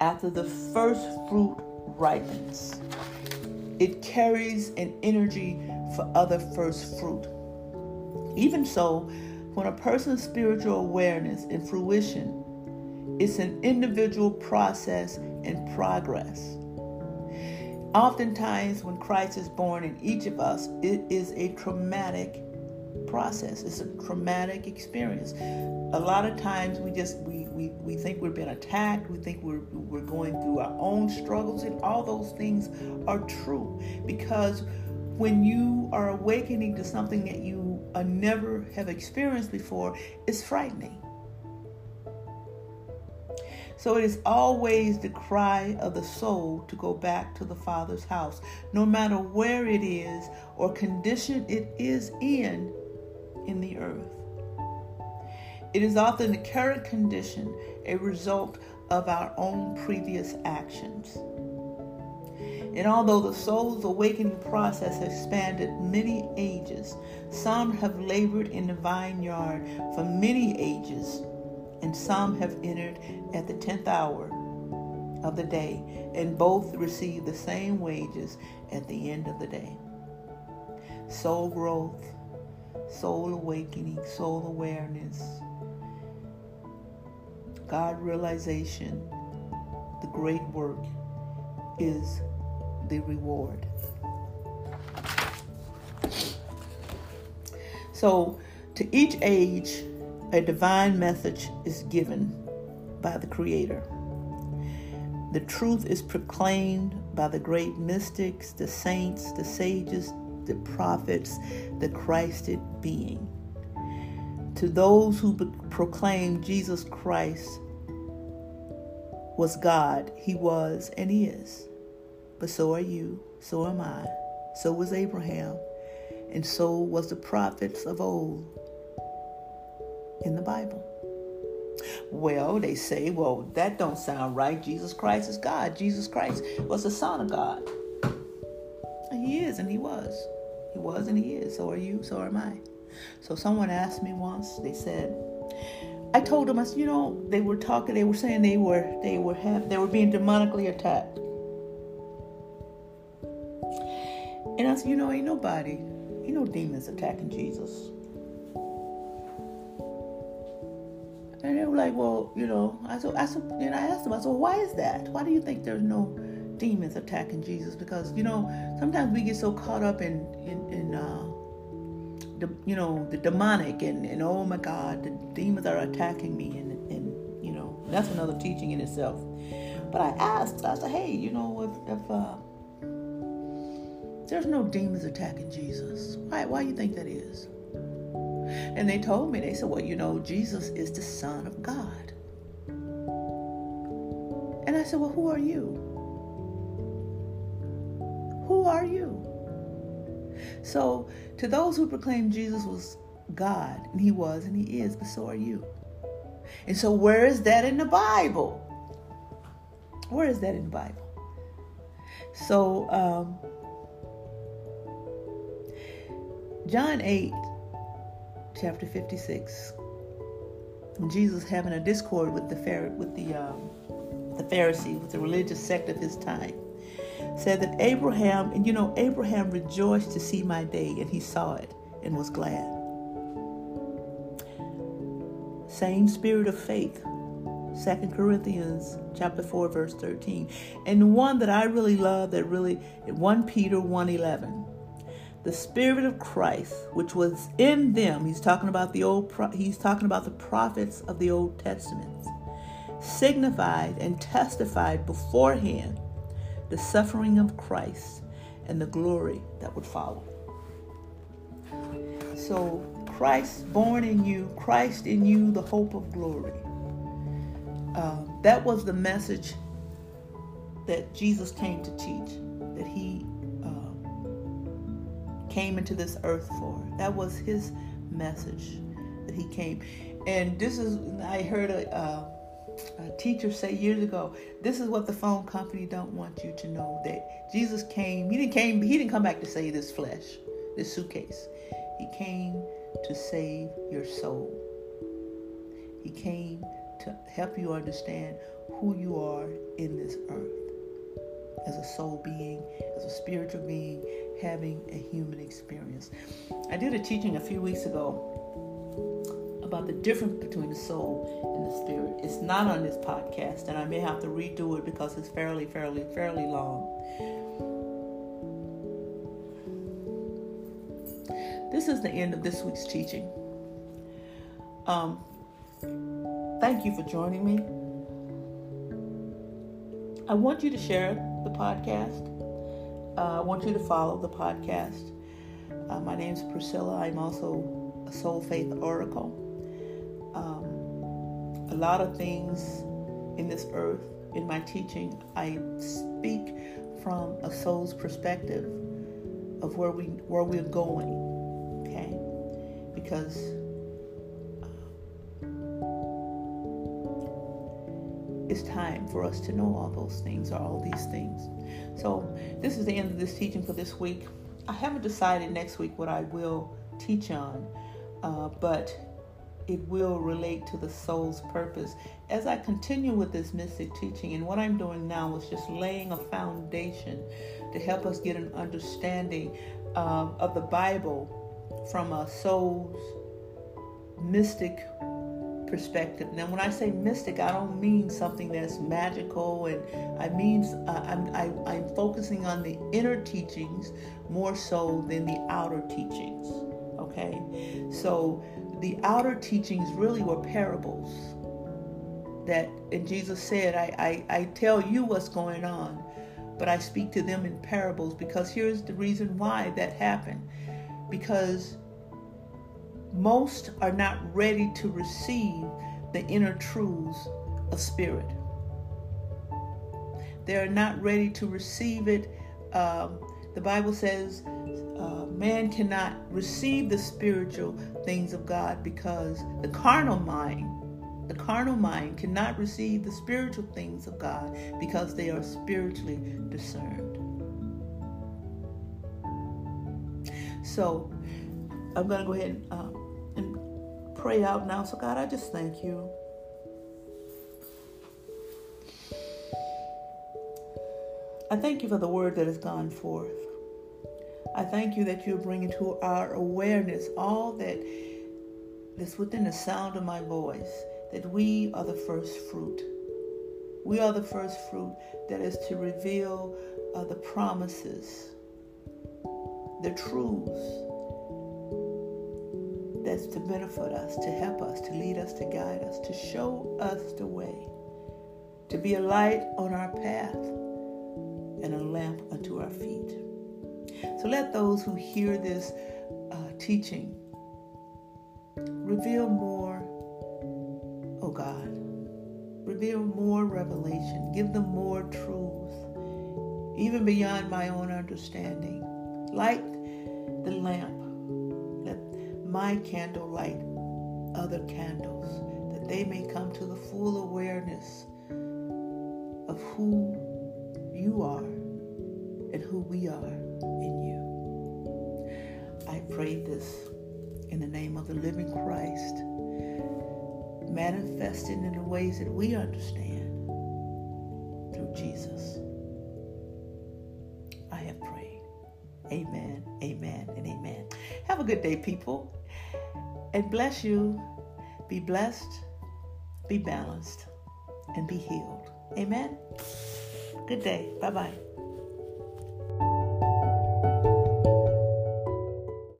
after 0.00 0.30
the 0.30 0.44
first 0.44 1.06
fruit 1.28 1.56
ripens. 1.98 2.80
It 3.78 4.00
carries 4.02 4.70
an 4.70 4.94
energy 5.02 5.60
for 5.94 6.10
other 6.14 6.38
first 6.38 6.98
fruit. 7.00 7.26
Even 8.36 8.64
so, 8.64 9.00
when 9.54 9.66
a 9.66 9.72
person's 9.72 10.22
spiritual 10.22 10.80
awareness 10.80 11.44
and 11.44 11.68
fruition, 11.68 12.44
it's 13.18 13.38
an 13.38 13.58
individual 13.62 14.30
process 14.30 15.16
and 15.16 15.74
progress. 15.74 16.56
Oftentimes, 17.96 18.84
when 18.84 18.98
Christ 18.98 19.38
is 19.38 19.48
born 19.48 19.82
in 19.82 19.98
each 20.02 20.26
of 20.26 20.38
us, 20.38 20.68
it 20.82 21.00
is 21.08 21.32
a 21.32 21.54
traumatic 21.54 22.42
process. 23.06 23.62
It's 23.62 23.80
a 23.80 23.86
traumatic 24.04 24.66
experience. 24.66 25.32
A 25.32 25.98
lot 25.98 26.26
of 26.26 26.36
times 26.36 26.78
we 26.78 26.90
just 26.90 27.16
we, 27.20 27.46
we, 27.48 27.70
we 27.70 27.96
think 27.96 28.20
we're 28.20 28.28
being 28.28 28.50
attacked, 28.50 29.10
we 29.10 29.16
think 29.16 29.42
we're 29.42 29.60
we're 29.72 30.02
going 30.02 30.32
through 30.42 30.58
our 30.58 30.76
own 30.78 31.08
struggles, 31.08 31.62
and 31.62 31.80
all 31.80 32.02
those 32.02 32.32
things 32.32 32.68
are 33.08 33.20
true. 33.20 33.80
Because 34.04 34.64
when 35.16 35.42
you 35.42 35.88
are 35.90 36.10
awakening 36.10 36.76
to 36.76 36.84
something 36.84 37.24
that 37.24 37.38
you 37.38 37.82
uh, 37.94 38.02
never 38.02 38.66
have 38.74 38.90
experienced 38.90 39.50
before, 39.50 39.96
it's 40.26 40.42
frightening. 40.42 41.02
So 43.76 43.96
it 43.96 44.04
is 44.04 44.18
always 44.24 44.98
the 44.98 45.10
cry 45.10 45.76
of 45.80 45.94
the 45.94 46.02
soul 46.02 46.64
to 46.68 46.76
go 46.76 46.94
back 46.94 47.34
to 47.36 47.44
the 47.44 47.54
Father's 47.54 48.04
house, 48.04 48.40
no 48.72 48.86
matter 48.86 49.16
where 49.16 49.66
it 49.66 49.84
is 49.84 50.28
or 50.56 50.72
condition 50.72 51.44
it 51.48 51.74
is 51.78 52.10
in 52.20 52.72
in 53.46 53.60
the 53.60 53.78
earth. 53.78 54.10
It 55.74 55.82
is 55.82 55.96
often 55.96 56.32
the 56.32 56.38
current 56.38 56.84
condition 56.84 57.54
a 57.84 57.96
result 57.96 58.58
of 58.90 59.08
our 59.08 59.34
own 59.36 59.76
previous 59.84 60.34
actions. 60.44 61.18
And 62.74 62.86
although 62.86 63.20
the 63.20 63.34
soul's 63.34 63.84
awakening 63.84 64.38
process 64.40 64.98
has 64.98 65.22
spanned 65.22 65.60
many 65.90 66.28
ages, 66.36 66.96
some 67.30 67.76
have 67.78 67.98
labored 68.00 68.48
in 68.48 68.66
the 68.66 68.74
vineyard 68.74 69.66
for 69.94 70.04
many 70.04 70.58
ages 70.60 71.22
and 71.82 71.94
some 71.94 72.38
have 72.38 72.56
entered 72.62 72.98
at 73.34 73.46
the 73.46 73.54
tenth 73.54 73.88
hour 73.88 74.30
of 75.24 75.36
the 75.36 75.44
day, 75.44 75.82
and 76.14 76.38
both 76.38 76.74
receive 76.74 77.24
the 77.24 77.34
same 77.34 77.80
wages 77.80 78.38
at 78.72 78.86
the 78.88 79.10
end 79.10 79.28
of 79.28 79.38
the 79.38 79.46
day. 79.46 79.76
Soul 81.08 81.48
growth, 81.48 82.04
soul 82.88 83.32
awakening, 83.32 83.98
soul 84.04 84.46
awareness, 84.46 85.22
God 87.68 88.00
realization, 88.00 89.08
the 90.00 90.06
great 90.12 90.42
work 90.50 90.78
is 91.80 92.20
the 92.88 93.00
reward. 93.00 93.66
So, 97.92 98.38
to 98.76 98.96
each 98.96 99.16
age, 99.22 99.82
a 100.32 100.40
divine 100.40 100.98
message 100.98 101.48
is 101.64 101.84
given 101.84 102.34
by 103.00 103.16
the 103.16 103.26
Creator. 103.26 103.82
The 105.32 105.40
truth 105.40 105.86
is 105.86 106.02
proclaimed 106.02 106.94
by 107.14 107.28
the 107.28 107.38
great 107.38 107.76
mystics, 107.76 108.52
the 108.52 108.66
saints, 108.66 109.32
the 109.32 109.44
sages, 109.44 110.12
the 110.46 110.54
prophets, 110.64 111.38
the 111.78 111.88
Christed 111.88 112.60
being. 112.80 113.28
To 114.56 114.68
those 114.68 115.20
who 115.20 115.34
proclaim 115.70 116.42
Jesus 116.42 116.84
Christ 116.84 117.60
was 119.36 119.56
God, 119.56 120.10
He 120.16 120.34
was 120.34 120.90
and 120.96 121.10
is. 121.10 121.68
But 122.38 122.50
so 122.50 122.74
are 122.74 122.80
you, 122.80 123.22
so 123.40 123.66
am 123.66 123.80
I, 123.80 124.06
so 124.62 124.72
was 124.72 124.92
Abraham, 124.92 125.56
and 126.30 126.44
so 126.44 126.78
was 126.78 127.10
the 127.10 127.16
prophets 127.16 127.84
of 127.84 128.00
old 128.00 128.65
in 130.24 130.34
the 130.34 130.42
Bible. 130.42 130.84
Well, 132.10 132.58
they 132.58 132.74
say, 132.74 133.10
well, 133.10 133.42
that 133.54 133.78
don't 133.78 133.98
sound 133.98 134.36
right. 134.36 134.62
Jesus 134.62 134.92
Christ 134.92 135.28
is 135.28 135.36
God. 135.36 135.76
Jesus 135.76 136.06
Christ 136.06 136.42
was 136.60 136.82
the 136.84 136.90
Son 136.90 137.20
of 137.20 137.30
God. 137.30 137.62
And 139.10 139.24
he 139.24 139.40
is, 139.40 139.58
and 139.58 139.70
he 139.70 139.78
was. 139.78 140.26
He 140.72 140.78
was, 140.78 141.08
and 141.08 141.18
he 141.18 141.34
is. 141.34 141.56
So 141.56 141.70
are 141.70 141.76
you, 141.76 142.02
so 142.02 142.22
am 142.22 142.36
I. 142.36 142.58
So 143.20 143.34
someone 143.34 143.70
asked 143.70 144.02
me 144.02 144.12
once, 144.12 144.58
they 144.58 144.72
said, 144.72 145.14
I 146.14 146.20
told 146.20 146.48
them, 146.48 146.58
I 146.58 146.64
said, 146.64 146.78
you 146.78 146.86
know, 146.86 147.22
they 147.28 147.40
were 147.40 147.56
talking, 147.56 147.94
they 147.94 148.04
were 148.04 148.14
saying 148.14 148.42
they 148.42 148.56
were, 148.56 148.98
they 149.02 149.18
were 149.18 149.34
have, 149.34 149.68
they 149.68 149.76
were 149.76 149.86
being 149.86 150.12
demonically 150.12 150.68
attacked. 150.68 151.18
And 154.58 154.66
I 154.66 154.74
said, 154.74 154.88
you 154.88 154.96
know, 154.96 155.12
ain't 155.12 155.26
nobody, 155.26 155.72
ain't 155.72 156.34
no 156.34 156.46
demons 156.46 156.88
attacking 156.88 157.28
Jesus. 157.28 157.90
And 161.46 161.56
they 161.56 161.64
were 161.64 161.76
like, 161.76 161.94
well, 161.94 162.32
you 162.34 162.48
know, 162.48 162.76
I 162.88 162.98
said, 162.98 163.14
I 163.14 163.24
said, 163.24 163.42
and 163.42 163.72
I 163.72 163.78
asked 163.78 164.02
them, 164.02 164.12
I 164.12 164.18
said, 164.18 164.32
why 164.32 164.56
is 164.56 164.74
that? 164.74 165.02
Why 165.10 165.22
do 165.22 165.30
you 165.30 165.40
think 165.40 165.62
there's 165.62 165.80
no 165.80 166.06
demons 166.56 166.96
attacking 166.96 167.44
Jesus? 167.44 167.76
Because 167.76 168.12
you 168.14 168.24
know, 168.24 168.50
sometimes 168.80 169.14
we 169.14 169.22
get 169.22 169.36
so 169.36 169.52
caught 169.52 169.84
up 169.84 170.02
in 170.02 170.26
in, 170.42 170.68
in 170.72 170.94
uh, 170.96 171.22
the, 172.40 172.52
you 172.64 172.74
know, 172.74 173.06
the 173.12 173.16
demonic 173.16 173.82
and, 173.82 174.04
and 174.04 174.22
oh 174.22 174.44
my 174.44 174.56
God, 174.56 175.04
the 175.04 175.10
demons 175.34 175.66
are 175.66 175.78
attacking 175.78 176.36
me, 176.36 176.58
and 176.58 176.72
and 176.90 177.44
you 177.44 177.52
know, 177.52 177.80
that's 177.90 178.08
another 178.08 178.36
teaching 178.40 178.72
in 178.72 178.80
itself. 178.80 179.22
But 179.92 180.00
I 180.00 180.08
asked, 180.18 180.64
I 180.64 180.74
said, 180.74 180.90
hey, 180.90 181.12
you 181.12 181.30
know, 181.30 181.62
if 181.62 181.96
if 181.96 182.10
uh, 182.10 182.34
there's 184.26 184.46
no 184.46 184.64
demons 184.64 185.04
attacking 185.04 185.52
Jesus, 185.52 186.16
why 186.16 186.44
why 186.44 186.64
do 186.64 186.70
you 186.70 186.74
think 186.74 186.96
that 186.96 187.06
is? 187.06 187.46
And 188.46 188.88
they 188.88 188.98
told 188.98 189.32
me, 189.32 189.40
they 189.40 189.54
said, 189.54 189.68
well, 189.68 189.82
you 189.82 189.96
know, 189.96 190.18
Jesus 190.20 190.68
is 190.70 190.92
the 190.92 191.02
Son 191.02 191.46
of 191.46 191.62
God. 191.62 192.12
And 194.66 194.76
I 194.76 194.82
said, 194.84 195.00
well, 195.00 195.10
who 195.10 195.28
are 195.28 195.38
you? 195.38 195.82
Who 198.46 198.64
are 198.64 198.84
you? 198.84 199.22
So, 200.62 201.08
to 201.38 201.48
those 201.48 201.76
who 201.76 201.86
proclaim 201.86 202.30
Jesus 202.30 202.64
was 202.64 202.96
God, 203.34 203.80
and 203.92 204.00
he 204.00 204.10
was 204.10 204.44
and 204.44 204.56
he 204.56 204.80
is, 204.80 204.96
but 204.96 205.06
so 205.06 205.28
are 205.28 205.34
you. 205.34 205.64
And 206.66 206.76
so, 206.76 206.92
where 206.92 207.26
is 207.26 207.42
that 207.42 207.64
in 207.64 207.76
the 207.76 207.84
Bible? 207.84 208.62
Where 210.08 210.28
is 210.28 210.40
that 210.40 210.54
in 210.54 210.64
the 210.64 210.70
Bible? 210.70 211.02
So, 212.34 212.88
um, 212.90 213.38
John 216.68 217.00
8 217.00 217.32
chapter 218.60 218.86
56. 218.86 219.72
Jesus 221.12 221.44
having 221.44 221.74
a 221.74 221.80
discord 221.80 222.32
with 222.32 222.48
the 222.48 222.56
with 222.96 223.14
the 223.14 223.34
um, 223.34 223.70
the 224.36 224.44
Pharisees, 224.44 224.98
with 224.98 225.12
the 225.12 225.18
religious 225.18 225.60
sect 225.64 225.88
of 225.88 225.96
his 225.96 226.16
time, 226.16 226.54
said 227.36 227.60
that 227.60 227.76
Abraham, 227.80 228.52
and 228.52 228.66
you 228.66 228.72
know, 228.72 228.94
Abraham 228.96 229.50
rejoiced 229.50 230.12
to 230.12 230.20
see 230.20 230.42
my 230.42 230.64
day, 230.64 230.88
and 230.88 231.10
he 231.10 231.20
saw 231.20 231.56
it 231.56 231.74
and 232.02 232.16
was 232.16 232.30
glad. 232.30 232.64
Same 235.68 236.08
spirit 236.08 236.48
of 236.48 236.58
faith, 236.58 237.02
Second 237.74 238.14
Corinthians 238.14 238.96
chapter 239.14 239.42
4 239.42 239.68
verse 239.68 239.94
13. 239.94 240.48
And 240.86 241.14
one 241.14 241.38
that 241.40 241.50
I 241.50 241.64
really 241.64 241.96
love 241.96 242.30
that 242.30 242.44
really 242.44 242.76
1 243.06 243.42
Peter 243.44 243.76
1:11. 243.76 244.65
The 245.46 245.52
spirit 245.52 246.04
of 246.04 246.18
Christ 246.18 246.74
which 246.92 247.14
was 247.14 247.48
in 247.56 247.92
them, 247.92 248.26
he's 248.26 248.40
talking 248.40 248.68
about 248.68 248.92
the 248.92 249.04
old 249.04 249.32
he's 249.54 249.78
talking 249.78 250.04
about 250.04 250.24
the 250.24 250.32
prophets 250.32 251.02
of 251.02 251.20
the 251.20 251.30
Old 251.30 251.56
Testament. 251.60 252.26
Signified 253.00 253.96
and 254.00 254.20
testified 254.20 255.06
beforehand 255.06 256.00
the 256.68 256.76
suffering 256.76 257.38
of 257.38 257.56
Christ 257.56 258.24
and 258.66 258.80
the 258.80 258.86
glory 258.86 259.40
that 259.60 259.72
would 259.76 259.86
follow. 259.86 260.24
So 262.34 262.84
Christ 263.06 263.72
born 263.72 264.02
in 264.02 264.24
you, 264.24 264.52
Christ 264.58 265.06
in 265.06 265.24
you, 265.24 265.52
the 265.52 265.62
hope 265.62 265.94
of 265.94 266.10
glory. 266.10 266.54
Uh, 267.94 268.18
that 268.42 268.64
was 268.64 268.84
the 268.84 268.92
message 268.92 269.54
that 270.88 271.14
Jesus 271.14 271.52
came 271.52 271.84
to 271.84 271.96
teach, 271.96 272.36
came 275.56 275.78
into 275.78 275.94
this 275.94 276.18
earth 276.22 276.46
for. 276.58 276.86
That 276.98 277.14
was 277.14 277.38
his 277.38 277.72
message 278.10 278.76
that 279.24 279.34
he 279.34 279.48
came. 279.48 279.80
And 280.26 280.58
this 280.58 280.76
is, 280.76 280.98
I 281.22 281.40
heard 281.40 281.70
a, 281.70 281.96
uh, 281.96 282.28
a 282.98 283.16
teacher 283.18 283.50
say 283.50 283.72
years 283.72 284.02
ago, 284.02 284.36
this 284.62 284.80
is 284.80 284.90
what 284.90 285.06
the 285.06 285.14
phone 285.14 285.46
company 285.46 285.86
don't 285.86 286.12
want 286.12 286.44
you 286.44 286.54
to 286.58 286.68
know 286.68 287.00
that 287.06 287.50
Jesus 287.50 287.84
came. 287.84 288.28
He 288.30 288.36
didn't 288.36 288.52
came. 288.52 288.82
He 288.82 288.98
didn't 288.98 289.10
come 289.10 289.22
back 289.22 289.40
to 289.40 289.46
save 289.46 289.72
this 289.72 289.90
flesh, 289.90 290.24
this 290.76 290.94
suitcase. 290.94 291.48
He 291.98 292.06
came 292.18 292.62
to 293.04 293.14
save 293.14 293.70
your 293.90 294.04
soul. 294.04 294.52
He 296.02 296.10
came 296.10 296.60
to 297.00 297.16
help 297.34 297.56
you 297.56 297.72
understand 297.72 298.36
who 298.78 298.94
you 298.94 299.18
are 299.18 299.48
in 299.78 299.96
this 299.96 300.16
earth 300.28 300.66
as 301.66 301.76
a 301.76 301.84
soul 301.84 302.20
being, 302.22 302.62
as 302.96 303.04
a 303.04 303.10
spiritual 303.10 303.66
being, 303.66 304.04
having 304.40 304.80
a 304.90 304.98
human 304.98 305.40
experience. 305.40 306.10
I 306.70 306.76
did 306.76 306.94
a 306.94 306.98
teaching 306.98 307.36
a 307.36 307.40
few 307.40 307.60
weeks 307.60 307.84
ago 307.84 308.32
about 309.62 309.86
the 309.86 309.92
difference 309.92 310.42
between 310.42 310.70
the 310.70 310.76
soul 310.76 311.42
and 311.56 311.70
the 311.70 311.76
spirit. 311.82 312.24
It's 312.24 312.42
not 312.42 312.66
on 312.66 312.82
this 312.82 312.96
podcast, 312.98 313.68
and 313.68 313.76
I 313.76 313.84
may 313.84 313.98
have 314.00 314.20
to 314.20 314.28
redo 314.28 314.78
it 314.78 314.84
because 314.84 315.18
it's 315.18 315.28
fairly, 315.28 315.66
fairly, 315.66 316.04
fairly 316.14 316.44
long. 316.44 316.92
This 321.72 321.88
is 321.88 322.00
the 322.00 322.10
end 322.10 322.32
of 322.32 322.42
this 322.42 322.62
week's 322.62 322.86
teaching. 322.86 323.28
Um, 324.86 325.18
thank 326.60 326.84
you 326.84 326.94
for 326.94 327.02
joining 327.02 327.44
me. 327.44 327.58
I 330.28 330.34
want 330.34 330.62
you 330.62 330.70
to 330.70 330.78
share 330.78 331.14
the 331.44 331.50
podcast. 331.50 332.45
Uh, 333.16 333.38
I 333.38 333.40
want 333.40 333.64
you 333.64 333.72
to 333.72 333.78
follow 333.78 334.18
the 334.20 334.28
podcast. 334.28 335.10
Uh, 335.88 336.00
my 336.00 336.14
name 336.14 336.34
is 336.34 336.42
Priscilla. 336.52 336.98
I'm 336.98 337.18
also 337.18 338.04
a 338.06 338.12
Soul 338.12 338.42
Faith 338.42 338.70
Oracle. 338.82 339.32
Um, 340.34 341.72
a 341.72 341.74
lot 341.74 342.02
of 342.02 342.14
things 342.14 342.80
in 343.38 343.48
this 343.48 343.64
earth, 343.72 344.02
in 344.34 344.46
my 344.46 344.60
teaching, 344.60 345.18
I 345.34 345.58
speak 345.78 346.54
from 347.02 347.36
a 347.42 347.50
soul's 347.50 347.94
perspective 347.94 348.66
of 349.62 349.78
where 349.78 349.92
we 349.92 350.04
where 350.28 350.44
we're 350.44 350.62
going. 350.62 351.08
Okay, 351.86 352.18
because 352.94 353.38
it's 358.48 358.62
time 358.62 359.06
for 359.08 359.24
us 359.24 359.40
to 359.40 359.52
know 359.52 359.74
all 359.74 359.90
those 359.90 360.20
things 360.20 360.50
or 360.50 360.58
all 360.58 360.82
these 360.82 361.06
things. 361.06 361.48
So, 362.00 362.28
this 362.60 362.76
is 362.76 362.84
the 362.84 362.96
end 362.96 363.10
of 363.10 363.18
this 363.18 363.34
teaching 363.38 363.62
for 363.62 363.72
this 363.72 363.98
week. 363.98 364.26
I 364.68 364.72
haven't 364.72 365.02
decided 365.02 365.50
next 365.52 365.78
week 365.78 365.96
what 365.98 366.08
I 366.08 366.22
will 366.22 366.76
teach 366.98 367.30
on, 367.30 367.66
uh, 368.22 368.48
but 368.48 368.94
it 369.68 369.80
will 369.88 370.20
relate 370.20 370.66
to 370.68 370.76
the 370.76 370.88
soul's 370.88 371.40
purpose. 371.52 371.94
As 372.30 372.46
I 372.46 372.56
continue 372.56 373.12
with 373.12 373.32
this 373.32 373.52
mystic 373.52 373.94
teaching, 373.94 374.34
and 374.34 374.46
what 374.46 374.58
I'm 374.58 374.76
doing 374.76 375.08
now 375.08 375.36
is 375.36 375.48
just 375.48 375.68
laying 375.68 376.12
a 376.12 376.16
foundation 376.16 377.22
to 377.72 377.78
help 377.78 378.06
us 378.06 378.20
get 378.20 378.36
an 378.36 378.52
understanding 378.54 379.56
uh, 379.96 380.28
of 380.38 380.54
the 380.54 380.60
Bible 380.60 381.88
from 381.90 382.12
a 382.12 382.28
soul's 382.28 383.00
mystic 384.22 384.86
perspective. 385.66 386.32
Now, 386.32 386.46
when 386.46 386.60
I 386.60 386.70
say 386.70 386.90
mystic, 386.90 387.40
I 387.40 387.52
don't 387.52 387.80
mean 387.80 388.08
something 388.10 388.50
that's 388.50 388.78
magical, 388.78 389.66
and 389.66 389.82
I 390.20 390.28
mean 390.30 390.64
uh, 390.88 391.04
I'm, 391.06 391.34
I, 391.34 391.50
i 391.70 391.74
am 391.76 391.94
focusing 391.94 392.46
on 392.46 392.62
the 392.62 392.78
inner 392.92 393.22
teachings 393.22 393.92
more 394.28 394.56
so 394.56 395.04
than 395.08 395.26
the 395.26 395.38
outer 395.50 395.82
teachings. 395.88 396.46
Okay, 396.98 397.40
so 397.92 398.42
the 398.80 398.98
outer 399.02 399.34
teachings 399.34 399.88
really 399.94 400.22
were 400.22 400.40
parables 400.40 401.36
that, 402.46 402.68
and 402.92 403.06
Jesus 403.06 403.42
said, 403.42 403.74
I, 403.74 404.24
I, 404.30 404.38
I 404.38 404.44
tell 404.46 404.80
you 404.80 405.04
what's 405.04 405.28
going 405.28 405.64
on, 405.64 406.02
but 406.58 406.68
I 406.68 406.78
speak 406.78 407.12
to 407.12 407.22
them 407.22 407.44
in 407.44 407.58
parables 407.58 408.14
because 408.14 408.50
here's 408.50 408.82
the 408.82 408.94
reason 408.94 409.36
why 409.36 409.72
that 409.76 409.92
happened. 409.92 410.48
Because 411.10 411.76
most 413.16 413.70
are 413.80 413.92
not 413.92 414.18
ready 414.34 414.70
to 414.76 414.88
receive 414.88 415.64
the 416.12 416.24
inner 416.28 416.54
truths 416.54 417.28
of 417.72 417.80
spirit. 417.80 418.30
They're 420.44 420.68
not 420.68 421.00
ready 421.02 421.30
to 421.30 421.46
receive 421.46 422.08
it. 422.08 422.30
Um, 422.72 423.18
the 423.54 423.60
Bible 423.60 423.92
says 423.92 424.42
uh, 424.98 425.26
man 425.26 425.70
cannot 425.70 426.14
receive 426.30 426.88
the 426.88 426.98
spiritual 426.98 427.76
things 428.04 428.32
of 428.32 428.46
God 428.46 428.82
because 428.82 429.40
the 429.62 429.68
carnal 429.68 430.20
mind, 430.20 431.28
the 431.28 431.34
carnal 431.34 431.76
mind 431.76 432.18
cannot 432.18 432.58
receive 432.58 433.04
the 433.04 433.12
spiritual 433.12 433.64
things 433.74 434.06
of 434.06 434.18
God 434.18 434.56
because 434.78 435.14
they 435.14 435.30
are 435.30 435.42
spiritually 435.42 436.20
discerned. 436.48 437.16
So 440.64 441.10
I'm 441.96 442.08
going 442.08 442.20
to 442.20 442.26
go 442.26 442.32
ahead 442.34 442.50
and 442.50 442.72
uh, 442.72 442.88
pray 444.18 444.44
out 444.44 444.66
now. 444.66 444.84
So, 444.84 444.96
God, 444.96 445.18
I 445.18 445.26
just 445.26 445.52
thank 445.52 445.82
you. 445.82 446.10
I 451.50 451.56
thank 451.56 451.82
you 451.82 451.88
for 451.88 451.98
the 451.98 452.08
word 452.08 452.34
that 452.36 452.46
has 452.46 452.58
gone 452.58 452.90
forth. 452.90 453.30
I 454.56 454.64
thank 454.64 454.96
you 454.96 455.04
that 455.04 455.26
you're 455.26 455.36
bringing 455.36 455.70
to 455.72 455.98
our 456.00 456.32
awareness 456.32 457.08
all 457.16 457.52
that's 457.52 459.18
within 459.18 459.44
the 459.44 459.52
sound 459.52 459.96
of 459.96 460.02
my 460.02 460.20
voice, 460.20 460.82
that 461.12 461.24
we 461.30 461.70
are 461.74 461.84
the 461.84 461.94
first 461.94 462.38
fruit. 462.50 462.82
We 463.84 464.00
are 464.00 464.12
the 464.12 464.22
first 464.22 464.58
fruit 464.70 464.96
that 465.28 465.40
is 465.40 465.56
to 465.68 465.76
reveal 465.76 466.56
uh, 466.96 467.04
the 467.04 467.14
promises, 467.14 468.30
the 469.82 469.90
truths, 469.90 470.85
that's 473.16 473.32
to 473.32 473.40
benefit 473.40 473.92
us, 473.92 474.14
to 474.16 474.30
help 474.30 474.60
us, 474.60 474.78
to 474.82 474.92
lead 474.92 475.16
us, 475.16 475.32
to 475.32 475.44
guide 475.44 475.82
us, 475.84 475.98
to 476.00 476.12
show 476.12 476.76
us 476.78 477.14
the 477.14 477.26
way, 477.26 477.66
to 478.68 478.76
be 478.76 478.94
a 478.94 479.00
light 479.00 479.40
on 479.56 479.72
our 479.72 479.88
path 479.88 480.34
and 481.64 481.72
a 481.72 481.78
lamp 481.78 482.20
unto 482.30 482.60
our 482.60 482.68
feet. 482.68 483.16
So 484.20 484.28
let 484.28 484.52
those 484.52 484.82
who 484.82 484.94
hear 484.94 485.38
this 485.38 485.72
uh, 486.30 486.50
teaching 486.58 487.16
reveal 488.56 489.30
more, 489.30 489.82
oh 491.22 491.30
God. 491.30 491.72
Reveal 492.66 492.98
more 492.98 493.46
revelation. 493.46 494.32
Give 494.34 494.52
them 494.52 494.68
more 494.68 495.04
truth, 495.04 496.76
even 496.76 497.04
beyond 497.06 497.48
my 497.48 497.68
own 497.68 497.90
understanding. 497.90 498.82
Light 499.32 499.64
the 500.44 500.50
lamp 500.50 500.95
my 502.56 502.76
candle 502.76 503.28
light 503.28 503.60
other 504.34 504.60
candles, 504.60 505.42
that 505.74 505.86
they 505.86 506.04
may 506.04 506.26
come 506.32 506.50
to 506.50 506.64
the 506.64 506.74
full 506.74 507.22
awareness 507.22 508.06
of 509.50 509.60
who 509.74 510.16
you 510.94 511.20
are 511.20 511.44
and 512.54 512.62
who 512.62 512.78
we 512.78 513.08
are 513.08 513.26
in 513.26 514.02
you. 514.08 514.18
I 515.86 516.00
pray 516.10 516.36
this 516.36 516.88
in 517.50 517.60
the 517.60 517.66
name 517.66 517.98
of 517.98 518.08
the 518.08 518.14
living 518.14 518.50
Christ, 518.50 519.16
manifested 520.72 521.58
in 521.58 521.72
the 521.72 521.82
ways 521.82 522.20
that 522.20 522.32
we 522.32 522.54
understand 522.54 523.28
through 524.72 524.94
Jesus. 524.96 525.58
I 527.70 527.80
have 527.80 528.00
prayed. 528.00 528.40
Amen, 529.12 529.62
amen, 529.82 530.30
and 530.34 530.46
amen. 530.46 530.88
Have 531.28 531.38
a 531.38 531.44
good 531.44 531.60
day, 531.60 531.76
people 531.76 532.25
and 533.36 533.50
bless 533.50 533.84
you. 533.84 534.18
Be 534.88 534.98
blessed. 534.98 535.52
Be 536.48 536.58
balanced. 536.58 537.26
and 537.94 538.06
be 538.08 538.16
healed. 538.16 538.70
Amen. 538.98 539.38
Good 540.48 540.62
day. 540.62 540.92
Bye 541.00 541.10
bye. 541.10 541.45